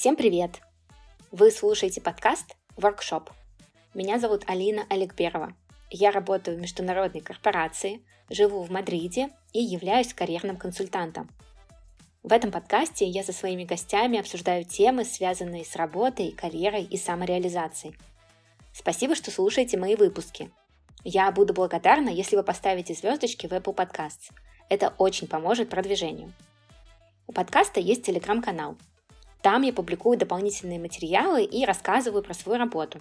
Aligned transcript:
Всем 0.00 0.14
привет! 0.14 0.60
Вы 1.32 1.50
слушаете 1.50 2.00
подкаст 2.00 2.54
«Воркшоп». 2.76 3.30
Меня 3.94 4.20
зовут 4.20 4.44
Алина 4.46 4.86
Олегберова. 4.88 5.56
Я 5.90 6.12
работаю 6.12 6.56
в 6.56 6.60
международной 6.60 7.20
корпорации, 7.20 8.00
живу 8.30 8.62
в 8.62 8.70
Мадриде 8.70 9.30
и 9.52 9.58
являюсь 9.58 10.14
карьерным 10.14 10.56
консультантом. 10.56 11.28
В 12.22 12.32
этом 12.32 12.52
подкасте 12.52 13.06
я 13.06 13.24
со 13.24 13.32
своими 13.32 13.64
гостями 13.64 14.20
обсуждаю 14.20 14.64
темы, 14.64 15.04
связанные 15.04 15.64
с 15.64 15.74
работой, 15.74 16.30
карьерой 16.30 16.84
и 16.84 16.96
самореализацией. 16.96 17.96
Спасибо, 18.72 19.16
что 19.16 19.32
слушаете 19.32 19.78
мои 19.78 19.96
выпуски. 19.96 20.52
Я 21.02 21.28
буду 21.32 21.54
благодарна, 21.54 22.10
если 22.10 22.36
вы 22.36 22.44
поставите 22.44 22.94
звездочки 22.94 23.48
в 23.48 23.52
Apple 23.52 23.74
Podcasts. 23.74 24.30
Это 24.68 24.94
очень 24.98 25.26
поможет 25.26 25.68
продвижению. 25.68 26.32
У 27.26 27.32
подкаста 27.32 27.80
есть 27.80 28.04
телеграм-канал. 28.04 28.76
Там 29.42 29.62
я 29.62 29.72
публикую 29.72 30.18
дополнительные 30.18 30.78
материалы 30.78 31.44
и 31.44 31.64
рассказываю 31.64 32.22
про 32.22 32.34
свою 32.34 32.58
работу. 32.58 33.00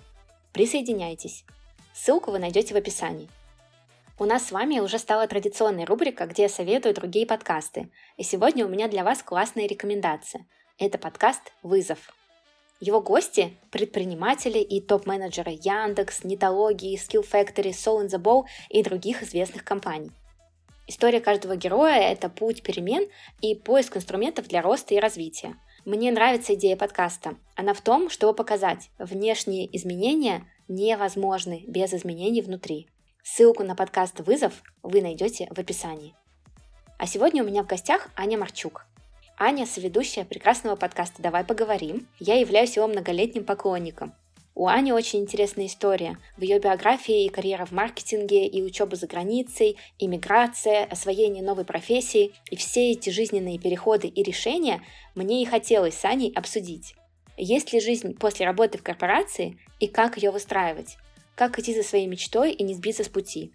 Присоединяйтесь. 0.53 1.45
Ссылку 1.93 2.31
вы 2.31 2.39
найдете 2.39 2.73
в 2.73 2.77
описании. 2.77 3.29
У 4.19 4.25
нас 4.25 4.47
с 4.47 4.51
вами 4.51 4.79
уже 4.79 4.97
стала 4.97 5.27
традиционная 5.27 5.85
рубрика, 5.85 6.25
где 6.25 6.43
я 6.43 6.49
советую 6.49 6.95
другие 6.95 7.27
подкасты. 7.27 7.89
И 8.17 8.23
сегодня 8.23 8.65
у 8.65 8.69
меня 8.69 8.87
для 8.87 9.03
вас 9.03 9.21
классная 9.21 9.67
рекомендация. 9.67 10.45
Это 10.79 10.97
подкаст 10.97 11.53
«Вызов». 11.63 12.13
Его 12.79 13.01
гости– 13.01 13.57
предприниматели 13.71 14.59
и 14.59 14.79
топ-менеджеры 14.79 15.51
Яндекс, 15.51 16.23
Нитологии, 16.23 16.99
Skill 16.99 17.27
Factory, 17.27 17.71
Soul 17.71 18.05
in 18.05 18.07
the 18.07 18.21
Bowl 18.21 18.45
и 18.69 18.83
других 18.83 19.23
известных 19.23 19.63
компаний. 19.63 20.11
История 20.85 21.19
каждого 21.19 21.55
героя– 21.55 22.11
это 22.11 22.29
путь 22.29 22.63
перемен 22.63 23.07
и 23.41 23.55
поиск 23.55 23.97
инструментов 23.97 24.47
для 24.47 24.61
роста 24.61 24.93
и 24.93 24.99
развития. 24.99 25.55
Мне 25.87 26.11
нравится 26.11 26.53
идея 26.55 26.75
подкаста. 26.75 27.35
Она 27.55 27.73
в 27.73 27.79
том, 27.79 28.09
чтобы 28.09 28.33
показать, 28.33 28.89
внешние 28.99 29.73
изменения 29.77 30.45
невозможны 30.67 31.63
без 31.65 31.93
изменений 31.93 32.41
внутри. 32.41 32.89
Ссылку 33.23 33.63
на 33.63 33.73
подкаст 33.73 34.19
«Вызов» 34.19 34.63
вы 34.83 35.01
найдете 35.01 35.47
в 35.49 35.57
описании. 35.57 36.13
А 36.99 37.07
сегодня 37.07 37.41
у 37.41 37.47
меня 37.47 37.63
в 37.63 37.67
гостях 37.67 38.09
Аня 38.17 38.37
Марчук. 38.37 38.85
Аня– 39.39 39.65
соведущая 39.65 40.25
прекрасного 40.25 40.75
подкаста 40.75 41.21
«Давай 41.21 41.45
поговорим». 41.45 42.05
Я 42.19 42.37
являюсь 42.37 42.75
его 42.75 42.89
многолетним 42.89 43.45
поклонником. 43.45 44.13
У 44.59 44.65
Ани 44.65 44.91
очень 44.91 45.19
интересная 45.19 45.67
история. 45.67 46.17
В 46.35 46.41
ее 46.41 46.57
биографии 46.57 47.25
и 47.25 47.29
карьера 47.29 47.67
в 47.67 47.71
маркетинге, 47.73 48.47
и 48.47 48.63
учеба 48.63 48.95
за 48.95 49.05
границей, 49.05 49.77
и 49.99 50.07
миграция, 50.07 50.83
освоение 50.85 51.43
новой 51.43 51.63
профессии, 51.63 52.33
и 52.49 52.55
все 52.55 52.89
эти 52.89 53.11
жизненные 53.11 53.59
переходы 53.59 54.07
и 54.07 54.23
решения 54.23 54.81
мне 55.13 55.43
и 55.43 55.45
хотелось 55.45 55.93
с 55.93 56.03
Аней 56.05 56.33
обсудить. 56.33 56.95
Есть 57.37 57.71
ли 57.71 57.79
жизнь 57.79 58.17
после 58.17 58.47
работы 58.47 58.79
в 58.79 58.83
корпорации 58.83 59.59
и 59.79 59.85
как 59.85 60.17
ее 60.17 60.31
выстраивать? 60.31 60.97
Как 61.35 61.59
идти 61.59 61.75
за 61.75 61.83
своей 61.83 62.07
мечтой 62.07 62.51
и 62.51 62.63
не 62.63 62.73
сбиться 62.73 63.03
с 63.03 63.09
пути? 63.09 63.51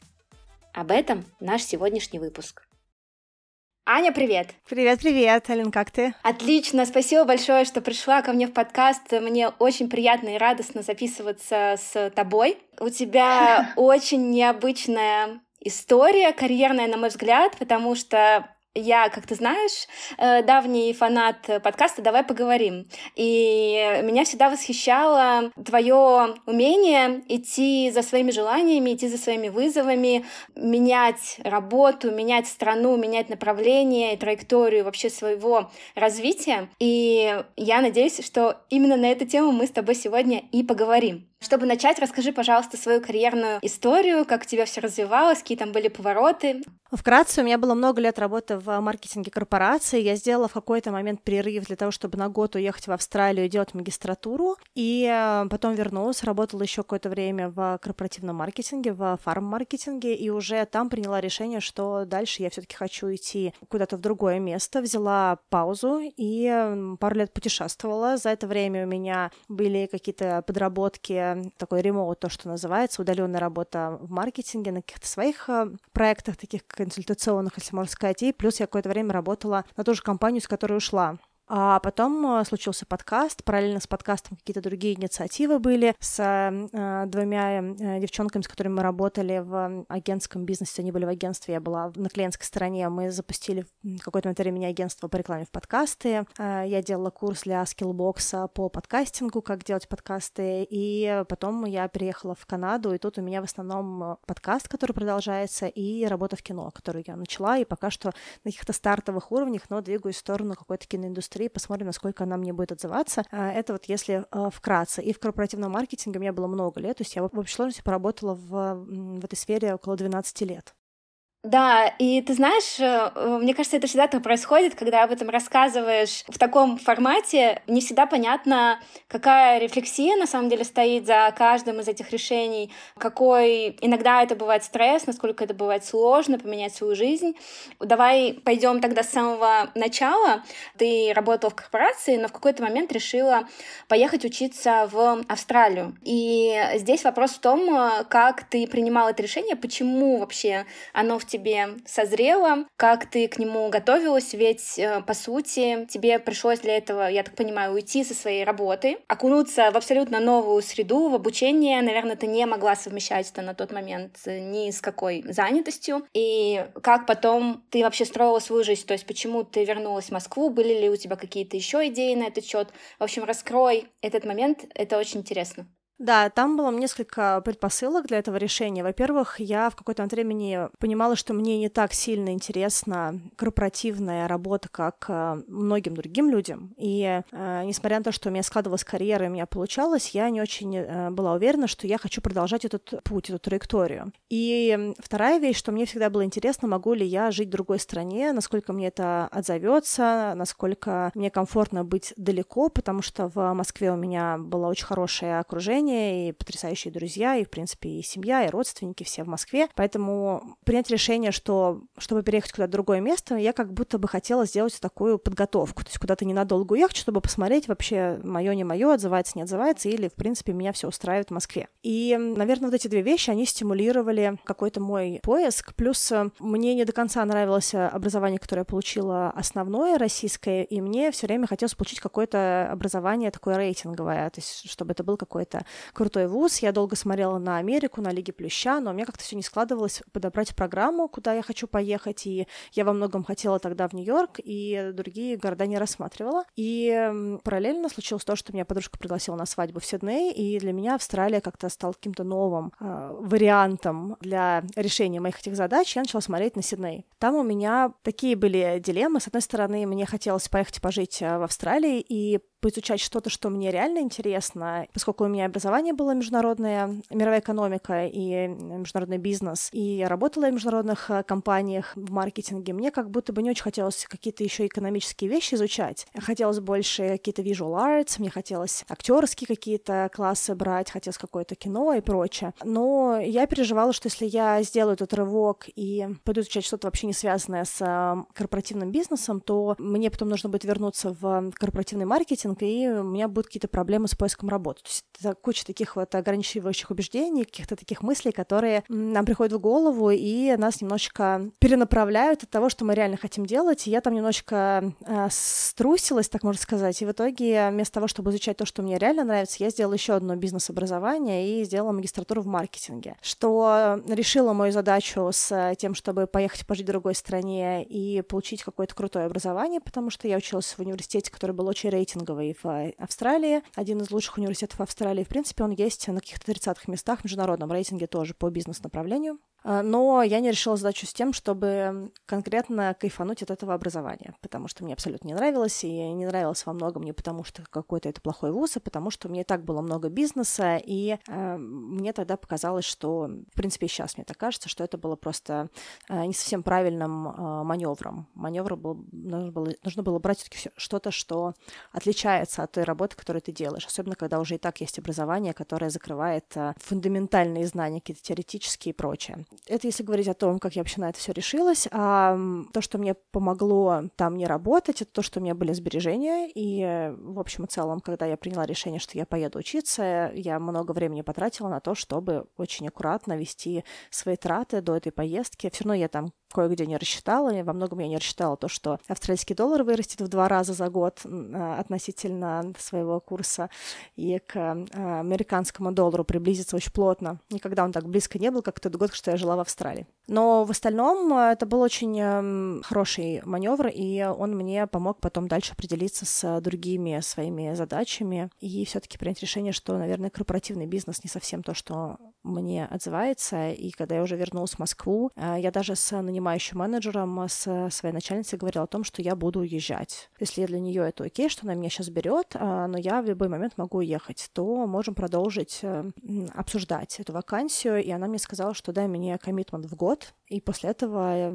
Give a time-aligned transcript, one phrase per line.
[0.73, 2.63] Об этом наш сегодняшний выпуск.
[3.85, 4.55] Аня, привет!
[4.69, 6.15] Привет-привет, Алин, как ты?
[6.23, 9.11] Отлично, спасибо большое, что пришла ко мне в подкаст.
[9.11, 12.59] Мне очень приятно и радостно записываться с тобой.
[12.79, 19.87] У тебя очень необычная история, карьерная, на мой взгляд, потому что я, как ты знаешь,
[20.19, 22.89] э, давний фанат подкаста «Давай поговорим».
[23.17, 30.25] И меня всегда восхищало твое умение идти за своими желаниями, идти за своими вызовами,
[30.57, 36.69] менять работу, менять страну, менять направление и траекторию вообще своего развития.
[36.79, 41.32] И я надеюсь, что именно на эту тему мы с тобой сегодня и поговорим.
[41.43, 45.89] Чтобы начать, расскажи, пожалуйста, свою карьерную историю, как у тебя все развивалось, какие там были
[45.89, 46.63] повороты.
[46.93, 50.01] Вкратце, у меня было много лет работы в маркетинге корпорации.
[50.01, 53.49] Я сделала в какой-то момент перерыв для того, чтобы на год уехать в Австралию и
[53.49, 54.57] делать магистратуру.
[54.75, 60.65] И э, потом вернулась, работала еще какое-то время в корпоративном маркетинге, в фарм-маркетинге, и уже
[60.67, 64.81] там приняла решение, что дальше я все-таки хочу идти куда-то в другое место.
[64.81, 68.17] Взяла паузу и пару лет путешествовала.
[68.17, 73.99] За это время у меня были какие-то подработки такой ремоут, то, что называется, удаленная работа
[74.01, 78.67] в маркетинге на каких-то своих э, проектах, таких консультационных, если можно сказать, и плюс я
[78.67, 81.19] какое-то время работала на ту же компанию, с которой ушла.
[81.55, 87.61] А потом э, случился подкаст, параллельно с подкастом какие-то другие инициативы были с э, двумя
[87.61, 91.93] э, девчонками, с которыми мы работали в агентском бизнесе, они были в агентстве, я была
[91.95, 96.83] на клиентской стороне, мы запустили в какой-то момент времени агентство по рекламе в подкасты, я
[96.83, 102.95] делала курс для скиллбокса по подкастингу, как делать подкасты, и потом я переехала в Канаду,
[102.95, 107.15] и тут у меня в основном подкаст, который продолжается, и работа в кино, которую я
[107.15, 111.49] начала, и пока что на каких-то стартовых уровнях, но двигаюсь в сторону какой-то киноиндустрии, и
[111.49, 113.25] посмотрим, насколько она мне будет отзываться.
[113.31, 115.03] А, это вот если а, вкратце.
[115.03, 117.83] И в корпоративном маркетинге у меня было много лет, то есть я в общей сложности
[117.83, 118.75] поработала в,
[119.21, 120.75] в этой сфере около 12 лет.
[121.43, 125.29] Да, и ты знаешь, э, э, мне кажется, это всегда так происходит, когда об этом
[125.29, 127.63] рассказываешь в таком формате.
[127.67, 128.79] Не всегда понятно,
[129.09, 134.63] какая рефлексия на самом деле стоит за каждым из этих решений, какой иногда это бывает
[134.63, 137.35] стресс, насколько это бывает сложно поменять свою жизнь.
[137.81, 140.45] Давай пойдем тогда с самого начала.
[140.79, 143.49] Ты работала в корпорации, но в какой-то момент решила
[143.89, 145.97] поехать учиться в Австралию.
[146.05, 151.32] И здесь вопрос в том, э, как ты принимала это решение, почему вообще оно в
[151.33, 157.09] тебе созрело, как ты к нему готовилась, ведь, э, по сути, тебе пришлось для этого,
[157.09, 162.17] я так понимаю, уйти со своей работы, окунуться в абсолютно новую среду, в обучение, наверное,
[162.17, 167.65] ты не могла совмещать это на тот момент ни с какой занятостью, и как потом
[167.71, 170.97] ты вообще строила свою жизнь, то есть почему ты вернулась в Москву, были ли у
[170.97, 172.69] тебя какие-то еще идеи на этот счет,
[172.99, 175.67] в общем, раскрой этот момент, это очень интересно.
[176.03, 178.83] Да, там было несколько предпосылок для этого решения.
[178.83, 184.69] Во-первых, я в какой-то момент времени понимала, что мне не так сильно интересна корпоративная работа,
[184.69, 186.75] как э, многим другим людям.
[186.77, 190.29] И э, несмотря на то, что у меня складывалась карьера и у меня получалось, я
[190.31, 194.13] не очень э, была уверена, что я хочу продолжать этот путь, эту траекторию.
[194.29, 198.33] И вторая вещь, что мне всегда было интересно, могу ли я жить в другой стране,
[198.33, 204.37] насколько мне это отзовется, насколько мне комфортно быть далеко, потому что в Москве у меня
[204.37, 209.25] было очень хорошее окружение и потрясающие друзья, и, в принципе, и семья, и родственники все
[209.25, 209.69] в Москве.
[209.75, 214.47] Поэтому принять решение, что чтобы переехать куда-то в другое место, я как будто бы хотела
[214.47, 219.33] сделать такую подготовку, то есть куда-то ненадолго уехать, чтобы посмотреть вообще мое не мое, отзывается,
[219.37, 221.69] не отзывается, или, в принципе, меня все устраивает в Москве.
[221.83, 226.85] И, наверное, вот эти две вещи, они стимулировали какой-то мой поиск, плюс э, мне не
[226.85, 232.01] до конца нравилось образование, которое я получила основное российское, и мне все время хотелось получить
[232.01, 236.59] какое-то образование такое рейтинговое, то есть чтобы это был какой-то крутой вуз.
[236.59, 240.03] Я долго смотрела на Америку, на Лиги Плюща, но у меня как-то все не складывалось
[240.13, 244.91] подобрать программу, куда я хочу поехать, и я во многом хотела тогда в Нью-Йорк, и
[244.93, 246.45] другие города не рассматривала.
[246.57, 250.95] И параллельно случилось то, что меня подружка пригласила на свадьбу в Сидней, и для меня
[250.95, 255.95] Австралия как-то стала каким-то новым э, вариантом для решения моих этих задач.
[255.97, 257.07] Я начала смотреть на Сидней.
[257.19, 259.21] Там у меня такие были дилеммы.
[259.21, 263.71] С одной стороны, мне хотелось поехать пожить э, в Австралии и поизучать что-то, что мне
[263.71, 270.09] реально интересно, поскольку у меня образование было международное, мировая экономика и международный бизнес, и я
[270.09, 274.45] работала в международных э, компаниях в маркетинге, мне как будто бы не очень хотелось какие-то
[274.45, 276.07] еще экономические вещи изучать.
[276.17, 282.01] Хотелось больше какие-то visual arts, мне хотелось актерские какие-то классы брать, хотелось какое-то кино и
[282.01, 282.55] прочее.
[282.63, 287.13] Но я переживала, что если я сделаю этот рывок и пойду изучать что-то вообще не
[287.13, 292.63] связанное с э, корпоративным бизнесом, то мне потом нужно будет вернуться в корпоративный маркетинг, маркетинг,
[292.63, 294.83] и у меня будут какие-то проблемы с поиском работы.
[294.83, 299.61] То есть это куча таких вот ограничивающих убеждений, каких-то таких мыслей, которые нам приходят в
[299.61, 303.87] голову и нас немножечко перенаправляют от того, что мы реально хотим делать.
[303.87, 308.31] И я там немножечко э, струсилась, так можно сказать, и в итоге вместо того, чтобы
[308.31, 312.47] изучать то, что мне реально нравится, я сделала еще одно бизнес-образование и сделала магистратуру в
[312.47, 318.63] маркетинге, что решило мою задачу с тем, чтобы поехать пожить в другой стране и получить
[318.63, 322.93] какое-то крутое образование, потому что я училась в университете, который был очень рейтинговый, и в
[322.99, 323.63] Австралии.
[323.75, 325.25] Один из лучших университетов Австралии.
[325.25, 329.39] В принципе, он есть на каких-то 30-х местах в международном рейтинге тоже по бизнес-направлению.
[329.65, 334.69] А, но я не решила задачу с тем, чтобы конкретно кайфануть от этого образования, потому
[334.69, 338.21] что мне абсолютно не нравилось, и не нравилось во многом не потому, что какой-то это
[338.21, 342.37] плохой вуз, а потому что мне и так было много бизнеса, и э, мне тогда
[342.37, 345.69] показалось, что, в принципе, сейчас мне так кажется, что это было просто
[346.09, 348.29] э, не совсем правильным э, маневром.
[348.35, 351.55] Маневр был, нужно было, нужно было брать все что-то, что
[351.93, 355.91] отличается от той работы, которую ты делаешь, особенно когда уже и так есть образование, которое
[355.91, 359.45] закрывает э, фундаментальные знания, какие-то теоретические и прочее.
[359.67, 361.89] Это если говорить о том, как я вообще на это все решилась.
[361.91, 362.39] А
[362.73, 366.51] то, что мне помогло там не работать, это то, что у меня были сбережения.
[366.55, 370.93] И, в общем и целом, когда я приняла решение, что я поеду учиться, я много
[370.93, 375.71] времени потратила на то, чтобы очень аккуратно вести свои траты до этой поездки.
[375.73, 378.99] Все равно я там кое-где не рассчитала, и во многом я не рассчитала то, что
[379.09, 383.71] австралийский доллар вырастет в два раза за год а, относительно своего курса,
[384.17, 387.41] и к а, американскому доллару приблизиться очень плотно.
[387.51, 390.07] Никогда он так близко не был, как тот год, что я жила в Австралии.
[390.29, 395.73] Но в остальном а, это был очень хороший маневр, и он мне помог потом дальше
[395.73, 401.63] определиться с другими своими задачами и все-таки принять решение, что, наверное, корпоративный бизнес не совсем
[401.63, 403.71] то, что мне отзывается.
[403.71, 407.89] И когда я уже вернулась в Москву, я даже с нанимающим нанимающим менеджером а, с
[407.91, 410.29] своей начальницей говорила о том, что я буду уезжать.
[410.41, 413.49] Если для нее это окей, что она меня сейчас берет, а, но я в любой
[413.49, 416.11] момент могу уехать, то можем продолжить э,
[416.55, 418.03] обсуждать эту вакансию.
[418.03, 421.53] И она мне сказала, что дай мне коммитмент в год, и после этого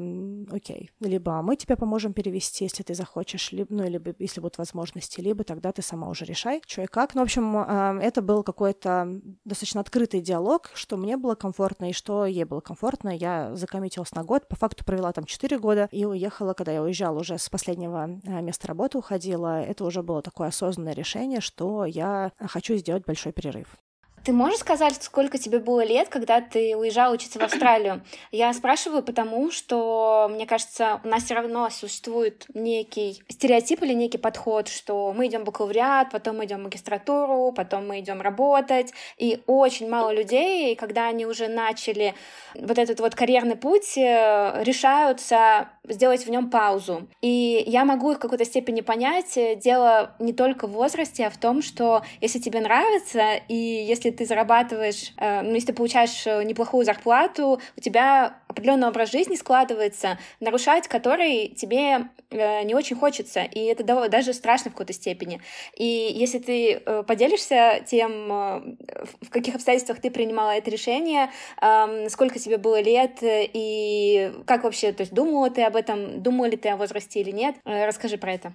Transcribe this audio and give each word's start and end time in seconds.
окей. 0.50 0.90
Либо 1.00 1.42
мы 1.42 1.56
тебе 1.56 1.76
поможем 1.76 2.12
перевести, 2.12 2.64
если 2.64 2.82
ты 2.82 2.94
захочешь, 2.94 3.52
либо, 3.52 3.72
ну, 3.72 3.88
либо 3.88 4.14
если 4.18 4.40
будут 4.40 4.58
возможности, 4.58 5.20
либо 5.20 5.44
тогда 5.44 5.72
ты 5.72 5.82
сама 5.82 6.08
уже 6.08 6.24
решай, 6.24 6.62
что 6.66 6.82
и 6.82 6.86
как. 6.86 7.14
Ну, 7.14 7.20
в 7.20 7.24
общем, 7.24 7.56
это 8.00 8.22
был 8.22 8.42
какой-то 8.42 9.20
достаточно 9.44 9.80
открытый 9.80 10.20
диалог, 10.20 10.70
что 10.74 10.96
мне 10.96 11.16
было 11.16 11.34
комфортно 11.34 11.90
и 11.90 11.92
что 11.92 12.26
ей 12.26 12.44
было 12.44 12.60
комфортно. 12.60 13.10
Я 13.14 13.54
закоммитилась 13.54 14.12
на 14.14 14.24
год. 14.24 14.48
По 14.48 14.56
факту 14.56 14.77
факту 14.78 14.84
провела 14.84 15.12
там 15.12 15.24
4 15.24 15.58
года 15.58 15.88
и 15.90 16.04
уехала, 16.04 16.54
когда 16.54 16.72
я 16.72 16.82
уезжала 16.82 17.20
уже 17.20 17.38
с 17.38 17.48
последнего 17.48 18.20
э, 18.24 18.42
места 18.42 18.68
работы 18.68 18.98
уходила. 18.98 19.60
Это 19.60 19.84
уже 19.84 20.02
было 20.02 20.22
такое 20.22 20.48
осознанное 20.48 20.94
решение, 20.94 21.40
что 21.40 21.84
я 21.84 22.32
хочу 22.38 22.76
сделать 22.76 23.04
большой 23.06 23.32
перерыв. 23.32 23.76
Ты 24.24 24.32
можешь 24.32 24.58
сказать, 24.58 25.02
сколько 25.02 25.38
тебе 25.38 25.58
было 25.58 25.84
лет, 25.84 26.08
когда 26.08 26.40
ты 26.40 26.76
уезжала 26.76 27.14
учиться 27.14 27.38
в 27.38 27.42
Австралию? 27.42 28.02
Я 28.30 28.52
спрашиваю 28.52 29.02
потому, 29.02 29.50
что, 29.50 30.28
мне 30.30 30.46
кажется, 30.46 31.00
у 31.04 31.08
нас 31.08 31.24
все 31.24 31.34
равно 31.34 31.68
существует 31.70 32.46
некий 32.54 33.22
стереотип 33.28 33.82
или 33.82 33.94
некий 33.94 34.18
подход, 34.18 34.68
что 34.68 35.12
мы 35.16 35.26
идем 35.26 35.44
бакалавриат, 35.44 36.10
потом 36.10 36.38
мы 36.38 36.44
идем 36.44 36.60
в 36.60 36.64
магистратуру, 36.64 37.52
потом 37.52 37.88
мы 37.88 38.00
идем 38.00 38.20
работать. 38.20 38.92
И 39.16 39.42
очень 39.46 39.88
мало 39.88 40.12
людей, 40.12 40.74
когда 40.76 41.08
они 41.08 41.26
уже 41.26 41.48
начали 41.48 42.14
вот 42.54 42.78
этот 42.78 43.00
вот 43.00 43.14
карьерный 43.14 43.56
путь, 43.56 43.96
э, 43.96 44.62
решаются 44.64 45.68
сделать 45.84 46.26
в 46.26 46.30
нем 46.30 46.50
паузу. 46.50 47.08
И 47.22 47.62
я 47.66 47.84
могу 47.84 48.12
их 48.12 48.18
в 48.18 48.20
какой-то 48.20 48.44
степени 48.44 48.80
понять. 48.80 49.38
Дело 49.62 50.14
не 50.18 50.32
только 50.32 50.66
в 50.66 50.72
возрасте, 50.72 51.26
а 51.26 51.30
в 51.30 51.38
том, 51.38 51.62
что 51.62 52.02
если 52.20 52.38
тебе 52.38 52.60
нравится, 52.60 53.36
и 53.48 53.54
если 53.54 54.07
если 54.08 54.18
ты 54.18 54.24
зарабатываешь, 54.26 55.12
э, 55.18 55.42
ну, 55.42 55.54
если 55.54 55.68
ты 55.68 55.72
получаешь 55.74 56.26
э, 56.26 56.42
неплохую 56.44 56.84
зарплату, 56.84 57.60
у 57.76 57.80
тебя 57.80 58.38
определенный 58.48 58.88
образ 58.88 59.10
жизни 59.10 59.36
складывается, 59.36 60.18
нарушать 60.40 60.88
который 60.88 61.48
тебе 61.48 62.08
э, 62.30 62.62
не 62.64 62.74
очень 62.74 62.96
хочется, 62.96 63.42
и 63.42 63.60
это 63.64 63.84
даже 64.08 64.32
страшно 64.32 64.70
в 64.70 64.74
какой-то 64.74 64.92
степени. 64.92 65.40
И 65.76 65.84
если 65.84 66.38
ты 66.38 66.80
поделишься 67.06 67.82
тем, 67.86 68.28
в 68.28 69.30
каких 69.30 69.54
обстоятельствах 69.54 70.00
ты 70.00 70.10
принимала 70.10 70.52
это 70.52 70.70
решение, 70.70 71.30
эм, 71.60 72.08
сколько 72.08 72.38
тебе 72.38 72.56
было 72.58 72.80
лет, 72.80 73.18
и 73.22 74.32
как 74.46 74.64
вообще, 74.64 74.92
то 74.92 75.02
есть 75.02 75.12
думала 75.12 75.50
ты 75.50 75.62
об 75.62 75.76
этом, 75.76 76.22
думала 76.22 76.46
ли 76.46 76.56
ты 76.56 76.70
о 76.70 76.76
возрасте 76.76 77.20
или 77.20 77.30
нет, 77.30 77.56
расскажи 77.64 78.16
про 78.16 78.32
это. 78.32 78.52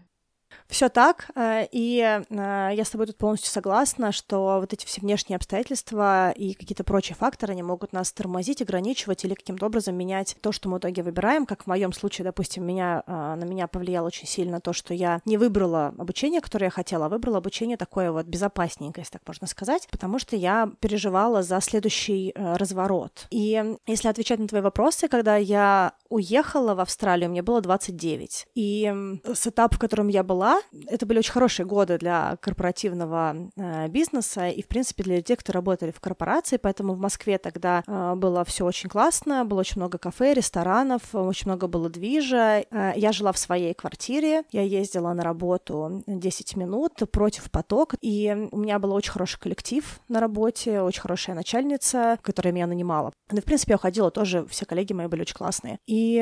Все 0.74 0.90
так, 0.90 1.30
э, 1.36 1.68
и 1.72 2.00
э, 2.00 2.70
я 2.74 2.84
с 2.84 2.90
тобой 2.90 3.06
тут 3.06 3.18
полностью 3.18 3.52
согласна, 3.52 4.12
что 4.12 4.58
вот 4.60 4.74
эти 4.74 4.88
все 4.88 5.02
внешние 5.02 5.36
обстоятельства 5.36 6.32
и 6.32 6.56
какие-то 6.56 6.84
прочие 6.84 7.16
факторы, 7.16 7.54
они 7.54 7.62
могут 7.62 7.94
нас 7.94 8.12
тормозить, 8.12 8.60
ограничивать 8.60 9.24
или 9.24 9.36
каким-то 9.36 9.68
образом 9.68 9.96
менять 9.96 10.36
то, 10.42 10.52
что 10.52 10.70
мы 10.70 10.78
в 10.78 10.80
итоге 10.80 11.04
выбираем, 11.04 11.46
как 11.46 11.66
в 11.66 11.68
моем 11.68 11.94
случае, 11.94 12.26
допустим, 12.26 12.66
меня, 12.66 13.04
э, 13.06 13.12
на 13.12 13.44
меня 13.44 13.68
повлияло 13.68 14.08
очень 14.08 14.26
сильно 14.26 14.60
то, 14.60 14.74
что 14.74 14.96
я 14.96 15.22
не 15.26 15.38
выбрала 15.38 15.94
обучение, 15.96 16.42
которое 16.42 16.66
я 16.66 16.72
хотела, 16.72 17.06
а 17.06 17.10
выбрала 17.10 17.38
обучение 17.38 17.78
такое 17.78 18.12
вот 18.12 18.26
безопасненькое, 18.26 19.04
если 19.04 19.20
так 19.20 19.28
можно 19.28 19.46
сказать, 19.46 19.88
потому 19.92 20.18
что 20.18 20.36
я 20.36 20.72
переживала 20.80 21.44
за 21.44 21.62
следующий 21.62 22.34
разворот. 22.36 23.28
И 23.30 23.78
если 23.86 24.08
отвечать 24.08 24.40
на 24.40 24.48
твои 24.48 24.62
вопросы, 24.62 25.08
когда 25.08 25.36
я 25.36 25.94
уехала 26.10 26.74
в 26.74 26.80
Австралию, 26.80 27.30
мне 27.30 27.44
было 27.44 27.62
29, 27.62 28.48
и 28.56 29.20
с 29.32 29.46
этапа, 29.46 29.76
в 29.76 29.80
котором 29.80 30.08
я 30.08 30.24
была. 30.24 30.63
Это 30.88 31.06
были 31.06 31.20
очень 31.20 31.32
хорошие 31.32 31.66
годы 31.66 31.98
для 31.98 32.38
корпоративного 32.42 33.50
э, 33.56 33.88
бизнеса 33.88 34.50
и, 34.50 34.62
в 34.62 34.68
принципе, 34.68 35.04
для 35.04 35.18
людей, 35.18 35.36
кто 35.36 35.54
работали 35.54 35.92
в 35.92 36.00
корпорации. 36.00 36.58
Поэтому 36.58 36.94
в 36.94 37.00
Москве 37.00 37.38
тогда 37.38 37.84
э, 37.86 38.16
было 38.16 38.44
все 38.46 38.66
очень 38.66 38.90
классно, 38.90 39.46
было 39.46 39.60
очень 39.60 39.78
много 39.78 39.98
кафе, 39.98 40.34
ресторанов, 40.34 41.14
очень 41.14 41.48
много 41.48 41.68
было 41.68 41.90
движа. 41.90 42.64
Э, 42.70 42.94
я 42.96 43.12
жила 43.12 43.32
в 43.32 43.38
своей 43.38 43.74
квартире, 43.74 44.44
я 44.52 44.62
ездила 44.62 45.14
на 45.14 45.24
работу 45.24 46.04
10 46.08 46.56
минут 46.56 47.02
против 47.12 47.52
потока, 47.52 47.98
и 48.02 48.48
у 48.52 48.58
меня 48.58 48.80
был 48.80 48.94
очень 48.94 49.12
хороший 49.12 49.40
коллектив 49.40 50.00
на 50.08 50.20
работе, 50.20 50.82
очень 50.82 51.02
хорошая 51.02 51.36
начальница, 51.36 52.18
которая 52.22 52.54
меня 52.54 52.68
нанимала. 52.68 53.12
Ну, 53.32 53.42
в 53.42 53.44
принципе, 53.44 53.74
я 53.74 53.78
уходила 53.78 54.12
тоже, 54.12 54.46
все 54.48 54.66
коллеги 54.66 54.94
мои 54.94 55.08
были 55.08 55.22
очень 55.22 55.36
классные. 55.36 55.80
И 55.88 56.16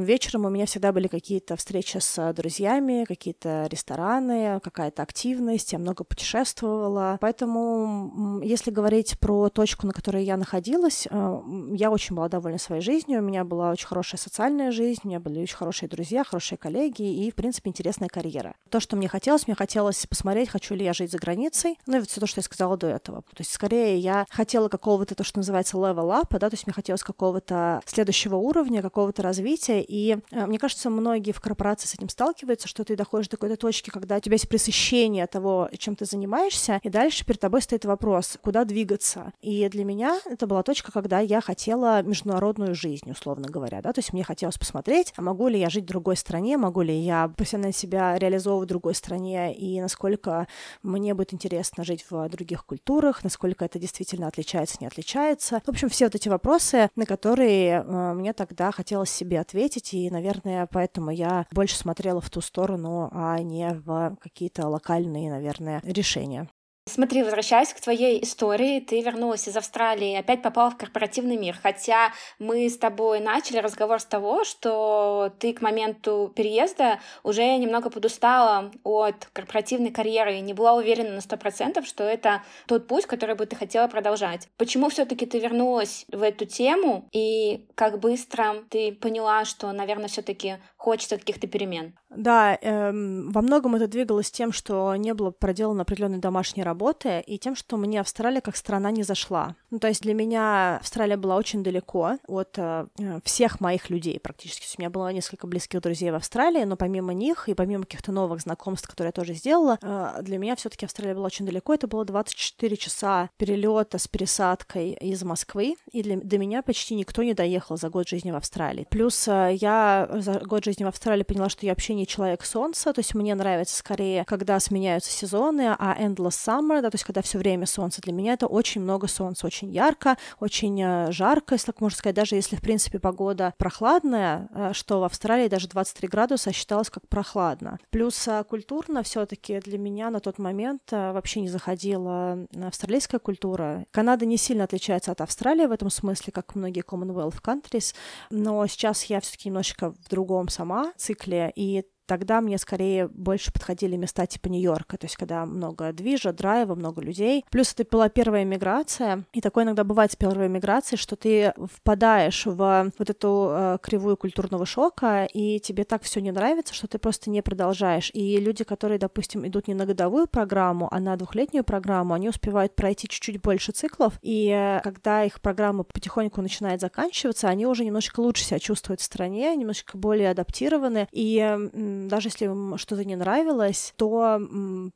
вечером 0.00 0.44
у 0.44 0.50
меня 0.50 0.66
всегда 0.66 0.92
были 0.92 1.08
какие-то 1.08 1.56
встречи 1.56 1.98
с 1.98 2.32
друзьями, 2.32 3.04
какие-то 3.04 3.66
рестораны, 3.76 4.60
какая-то 4.60 5.02
активность, 5.02 5.72
я 5.72 5.78
много 5.78 6.02
путешествовала. 6.04 7.18
Поэтому, 7.20 8.40
если 8.42 8.70
говорить 8.70 9.18
про 9.18 9.48
точку, 9.48 9.86
на 9.86 9.92
которой 9.92 10.24
я 10.24 10.36
находилась, 10.36 11.06
э, 11.08 11.40
я 11.72 11.90
очень 11.90 12.16
была 12.16 12.28
довольна 12.28 12.58
своей 12.58 12.82
жизнью, 12.82 13.20
у 13.20 13.22
меня 13.22 13.44
была 13.44 13.70
очень 13.70 13.86
хорошая 13.86 14.18
социальная 14.18 14.72
жизнь, 14.72 15.00
у 15.04 15.08
меня 15.08 15.20
были 15.20 15.40
очень 15.40 15.56
хорошие 15.56 15.88
друзья, 15.88 16.24
хорошие 16.24 16.58
коллеги 16.58 17.02
и, 17.02 17.30
в 17.30 17.34
принципе, 17.34 17.70
интересная 17.70 18.08
карьера. 18.08 18.54
То, 18.70 18.80
что 18.80 18.96
мне 18.96 19.08
хотелось, 19.08 19.46
мне 19.46 19.54
хотелось 19.54 20.06
посмотреть, 20.06 20.48
хочу 20.48 20.74
ли 20.74 20.84
я 20.84 20.92
жить 20.92 21.12
за 21.12 21.18
границей, 21.18 21.78
ну 21.86 21.98
и 21.98 22.00
все 22.00 22.20
то, 22.20 22.26
что 22.26 22.40
я 22.40 22.42
сказала 22.42 22.76
до 22.76 22.86
этого. 22.86 23.22
То 23.22 23.40
есть, 23.40 23.52
скорее, 23.52 23.98
я 23.98 24.26
хотела 24.30 24.68
какого-то, 24.68 25.14
то, 25.14 25.24
что 25.24 25.38
называется 25.38 25.76
level 25.76 26.10
up, 26.10 26.38
да, 26.38 26.48
то 26.50 26.54
есть 26.54 26.66
мне 26.66 26.72
хотелось 26.72 27.02
какого-то 27.02 27.82
следующего 27.86 28.36
уровня, 28.36 28.82
какого-то 28.82 29.22
развития, 29.22 29.82
и 29.82 30.18
э, 30.30 30.46
мне 30.46 30.58
кажется, 30.58 30.90
многие 30.90 31.32
в 31.32 31.40
корпорации 31.40 31.86
с 31.86 31.94
этим 31.94 32.08
сталкиваются, 32.08 32.68
что 32.68 32.84
ты 32.84 32.96
доходишь 32.96 33.28
до 33.28 33.36
какой-то 33.36 33.56
точки, 33.66 33.90
когда 33.90 34.18
у 34.18 34.20
тебя 34.20 34.34
есть 34.34 34.48
пресыщение 34.48 35.26
того, 35.26 35.68
чем 35.76 35.96
ты 35.96 36.04
занимаешься, 36.04 36.78
и 36.84 36.88
дальше 36.88 37.26
перед 37.26 37.40
тобой 37.40 37.62
стоит 37.62 37.84
вопрос, 37.84 38.38
куда 38.40 38.64
двигаться. 38.64 39.32
И 39.40 39.68
для 39.68 39.84
меня 39.84 40.20
это 40.24 40.46
была 40.46 40.62
точка, 40.62 40.92
когда 40.92 41.18
я 41.18 41.40
хотела 41.40 42.00
международную 42.02 42.76
жизнь, 42.76 43.10
условно 43.10 43.48
говоря, 43.48 43.82
да, 43.82 43.92
то 43.92 43.98
есть 43.98 44.12
мне 44.12 44.22
хотелось 44.22 44.56
посмотреть, 44.56 45.12
а 45.16 45.22
могу 45.22 45.48
ли 45.48 45.58
я 45.58 45.68
жить 45.68 45.82
в 45.82 45.88
другой 45.88 46.16
стране, 46.16 46.56
могу 46.56 46.82
ли 46.82 46.96
я 46.96 47.26
профессионально 47.26 47.72
себя 47.72 48.16
реализовывать 48.16 48.66
в 48.66 48.68
другой 48.68 48.94
стране, 48.94 49.52
и 49.52 49.80
насколько 49.80 50.46
мне 50.84 51.12
будет 51.14 51.34
интересно 51.34 51.82
жить 51.82 52.06
в 52.08 52.28
других 52.28 52.64
культурах, 52.64 53.24
насколько 53.24 53.64
это 53.64 53.80
действительно 53.80 54.28
отличается, 54.28 54.76
не 54.78 54.86
отличается. 54.86 55.60
В 55.66 55.70
общем, 55.70 55.88
все 55.88 56.04
вот 56.04 56.14
эти 56.14 56.28
вопросы, 56.28 56.88
на 56.94 57.04
которые 57.04 57.82
э, 57.84 58.12
мне 58.14 58.32
тогда 58.32 58.70
хотелось 58.70 59.10
себе 59.10 59.40
ответить, 59.40 59.92
и, 59.92 60.08
наверное, 60.08 60.68
поэтому 60.70 61.10
я 61.10 61.46
больше 61.50 61.76
смотрела 61.76 62.20
в 62.20 62.30
ту 62.30 62.40
сторону, 62.40 63.10
а 63.12 63.40
не 63.40 63.55
в 63.64 64.16
какие-то 64.20 64.68
локальные, 64.68 65.30
наверное, 65.30 65.80
решения. 65.84 66.48
Смотри, 66.88 67.24
возвращаясь 67.24 67.72
к 67.72 67.80
твоей 67.80 68.22
истории, 68.22 68.78
ты 68.78 69.00
вернулась 69.02 69.48
из 69.48 69.56
Австралии 69.56 70.14
опять 70.14 70.40
попала 70.40 70.70
в 70.70 70.76
корпоративный 70.76 71.36
мир. 71.36 71.58
Хотя 71.60 72.12
мы 72.38 72.68
с 72.68 72.78
тобой 72.78 73.18
начали 73.18 73.58
разговор 73.58 73.98
с 73.98 74.04
того, 74.04 74.44
что 74.44 75.32
ты 75.40 75.52
к 75.52 75.62
моменту 75.62 76.32
переезда 76.36 77.00
уже 77.24 77.56
немного 77.56 77.90
подустала 77.90 78.70
от 78.84 79.26
корпоративной 79.32 79.90
карьеры 79.90 80.36
и 80.36 80.40
не 80.40 80.54
была 80.54 80.74
уверена 80.74 81.16
на 81.16 81.20
сто 81.20 81.36
процентов, 81.36 81.88
что 81.88 82.04
это 82.04 82.44
тот 82.68 82.86
путь, 82.86 83.06
который 83.06 83.34
бы 83.34 83.46
ты 83.46 83.56
хотела 83.56 83.88
продолжать. 83.88 84.46
Почему 84.56 84.88
все-таки 84.88 85.26
ты 85.26 85.40
вернулась 85.40 86.06
в 86.12 86.22
эту 86.22 86.44
тему 86.44 87.08
и 87.12 87.66
как 87.74 87.98
быстро 87.98 88.62
ты 88.70 88.92
поняла, 88.92 89.44
что, 89.44 89.72
наверное, 89.72 90.06
все-таки 90.06 90.58
хочется 90.86 91.18
каких-то 91.18 91.48
перемен? 91.48 91.94
Да, 92.10 92.56
эм, 92.62 93.32
во 93.32 93.42
многом 93.42 93.74
это 93.74 93.88
двигалось 93.88 94.30
тем, 94.30 94.52
что 94.52 94.94
не 94.94 95.14
было 95.14 95.32
проделано 95.32 95.82
определенной 95.82 96.18
домашней 96.18 96.62
работы, 96.62 97.24
и 97.26 97.38
тем, 97.38 97.56
что 97.56 97.76
мне 97.76 98.00
Австралия 98.00 98.40
как 98.40 98.54
страна 98.54 98.92
не 98.92 99.02
зашла. 99.02 99.56
Ну, 99.72 99.80
то 99.80 99.88
есть 99.88 100.02
для 100.02 100.14
меня 100.14 100.76
Австралия 100.76 101.16
была 101.16 101.34
очень 101.34 101.64
далеко 101.64 102.18
от 102.28 102.54
э, 102.56 102.86
всех 103.24 103.60
моих 103.60 103.90
людей 103.90 104.20
практически. 104.20 104.64
У 104.78 104.80
меня 104.80 104.88
было 104.88 105.12
несколько 105.12 105.48
близких 105.48 105.80
друзей 105.80 106.12
в 106.12 106.14
Австралии, 106.14 106.62
но 106.62 106.76
помимо 106.76 107.12
них 107.12 107.48
и 107.48 107.54
помимо 107.54 107.82
каких-то 107.82 108.12
новых 108.12 108.40
знакомств, 108.40 108.86
которые 108.88 109.08
я 109.08 109.12
тоже 109.12 109.34
сделала, 109.34 109.78
э, 109.82 110.22
для 110.22 110.38
меня 110.38 110.54
все-таки 110.54 110.84
Австралия 110.84 111.14
была 111.14 111.26
очень 111.26 111.46
далеко. 111.46 111.74
Это 111.74 111.88
было 111.88 112.04
24 112.04 112.76
часа 112.76 113.28
перелета 113.38 113.98
с 113.98 114.06
пересадкой 114.06 114.92
из 114.92 115.24
Москвы, 115.24 115.74
и 115.90 116.04
для, 116.04 116.16
до 116.16 116.38
меня 116.38 116.62
почти 116.62 116.94
никто 116.94 117.24
не 117.24 117.34
доехал 117.34 117.76
за 117.76 117.90
год 117.90 118.08
жизни 118.08 118.30
в 118.30 118.36
Австралии. 118.36 118.86
Плюс 118.88 119.26
э, 119.26 119.56
я 119.60 120.08
за 120.12 120.38
год 120.38 120.64
жизни 120.64 120.75
в 120.84 120.88
Австралии 120.88 121.22
поняла, 121.22 121.48
что 121.48 121.66
я 121.66 121.72
вообще 121.72 121.94
не 121.94 122.06
человек 122.06 122.44
солнца, 122.44 122.92
то 122.92 123.00
есть 123.00 123.14
мне 123.14 123.34
нравится 123.34 123.76
скорее, 123.76 124.24
когда 124.24 124.58
сменяются 124.60 125.10
сезоны, 125.10 125.74
а 125.78 125.96
endless 125.98 126.30
summer, 126.30 126.82
да, 126.82 126.90
то 126.90 126.94
есть 126.94 127.04
когда 127.04 127.22
все 127.22 127.38
время 127.38 127.66
солнце, 127.66 128.00
для 128.02 128.12
меня 128.12 128.34
это 128.34 128.46
очень 128.46 128.80
много 128.80 129.06
солнца, 129.08 129.46
очень 129.46 129.70
ярко, 129.70 130.16
очень 130.40 130.80
э, 130.82 131.12
жарко, 131.12 131.54
если 131.54 131.66
так 131.66 131.80
можно 131.80 131.96
сказать, 131.96 132.16
даже 132.16 132.36
если, 132.36 132.56
в 132.56 132.60
принципе, 132.60 132.98
погода 132.98 133.54
прохладная, 133.58 134.48
э, 134.54 134.70
что 134.72 135.00
в 135.00 135.04
Австралии 135.04 135.48
даже 135.48 135.68
23 135.68 136.08
градуса 136.08 136.52
считалось 136.52 136.90
как 136.90 137.06
прохладно. 137.08 137.78
Плюс 137.90 138.26
э, 138.28 138.44
культурно 138.48 139.02
все 139.02 139.26
таки 139.26 139.60
для 139.60 139.78
меня 139.78 140.10
на 140.10 140.20
тот 140.20 140.38
момент 140.38 140.82
вообще 140.90 141.40
не 141.40 141.48
заходила 141.48 142.38
австралийская 142.62 143.18
культура. 143.18 143.86
Канада 143.90 144.26
не 144.26 144.36
сильно 144.36 144.64
отличается 144.64 145.12
от 145.12 145.20
Австралии 145.20 145.66
в 145.66 145.72
этом 145.72 145.90
смысле, 145.90 146.32
как 146.32 146.54
многие 146.54 146.82
Commonwealth 146.82 147.40
countries, 147.42 147.94
но 148.30 148.66
сейчас 148.66 149.04
я 149.04 149.20
все 149.20 149.32
таки 149.32 149.48
немножечко 149.48 149.90
в 149.90 150.08
другом 150.08 150.48
сама 150.66 150.92
цикле, 150.96 151.52
и 151.56 151.84
тогда 152.06 152.40
мне 152.40 152.58
скорее 152.58 153.08
больше 153.08 153.52
подходили 153.52 153.96
места 153.96 154.26
типа 154.26 154.48
Нью-Йорка, 154.48 154.96
то 154.96 155.06
есть 155.06 155.16
когда 155.16 155.44
много 155.44 155.92
движа, 155.92 156.32
драйва, 156.32 156.74
много 156.74 157.02
людей. 157.02 157.44
Плюс 157.50 157.74
это 157.76 157.84
была 157.90 158.08
первая 158.08 158.44
миграция, 158.44 159.24
и 159.32 159.40
такое 159.40 159.64
иногда 159.64 159.84
бывает 159.84 160.12
с 160.12 160.16
первой 160.16 160.48
миграцией, 160.48 160.98
что 160.98 161.16
ты 161.16 161.52
впадаешь 161.72 162.46
в 162.46 162.92
вот 162.98 163.10
эту 163.10 163.48
э, 163.50 163.78
кривую 163.82 164.16
культурного 164.16 164.66
шока, 164.66 165.28
и 165.32 165.60
тебе 165.60 165.84
так 165.84 166.02
все 166.02 166.20
не 166.20 166.30
нравится, 166.30 166.74
что 166.74 166.86
ты 166.86 166.98
просто 166.98 167.30
не 167.30 167.42
продолжаешь. 167.42 168.10
И 168.14 168.38
люди, 168.38 168.64
которые, 168.64 168.98
допустим, 168.98 169.46
идут 169.46 169.68
не 169.68 169.74
на 169.74 169.86
годовую 169.86 170.26
программу, 170.26 170.88
а 170.90 171.00
на 171.00 171.16
двухлетнюю 171.16 171.64
программу, 171.64 172.14
они 172.14 172.28
успевают 172.28 172.74
пройти 172.74 173.08
чуть-чуть 173.08 173.40
больше 173.40 173.72
циклов, 173.72 174.14
и 174.22 174.48
э, 174.50 174.80
когда 174.82 175.24
их 175.24 175.40
программа 175.40 175.84
потихоньку 175.84 176.40
начинает 176.40 176.80
заканчиваться, 176.80 177.48
они 177.48 177.66
уже 177.66 177.84
немножечко 177.84 178.20
лучше 178.20 178.44
себя 178.44 178.58
чувствуют 178.58 179.00
в 179.00 179.04
стране, 179.04 179.54
немножечко 179.56 179.98
более 179.98 180.30
адаптированы, 180.30 181.08
и 181.12 181.38
даже 182.08 182.28
если 182.28 182.46
им 182.46 182.78
что-то 182.78 183.04
не 183.04 183.16
нравилось, 183.16 183.92
то 183.96 184.40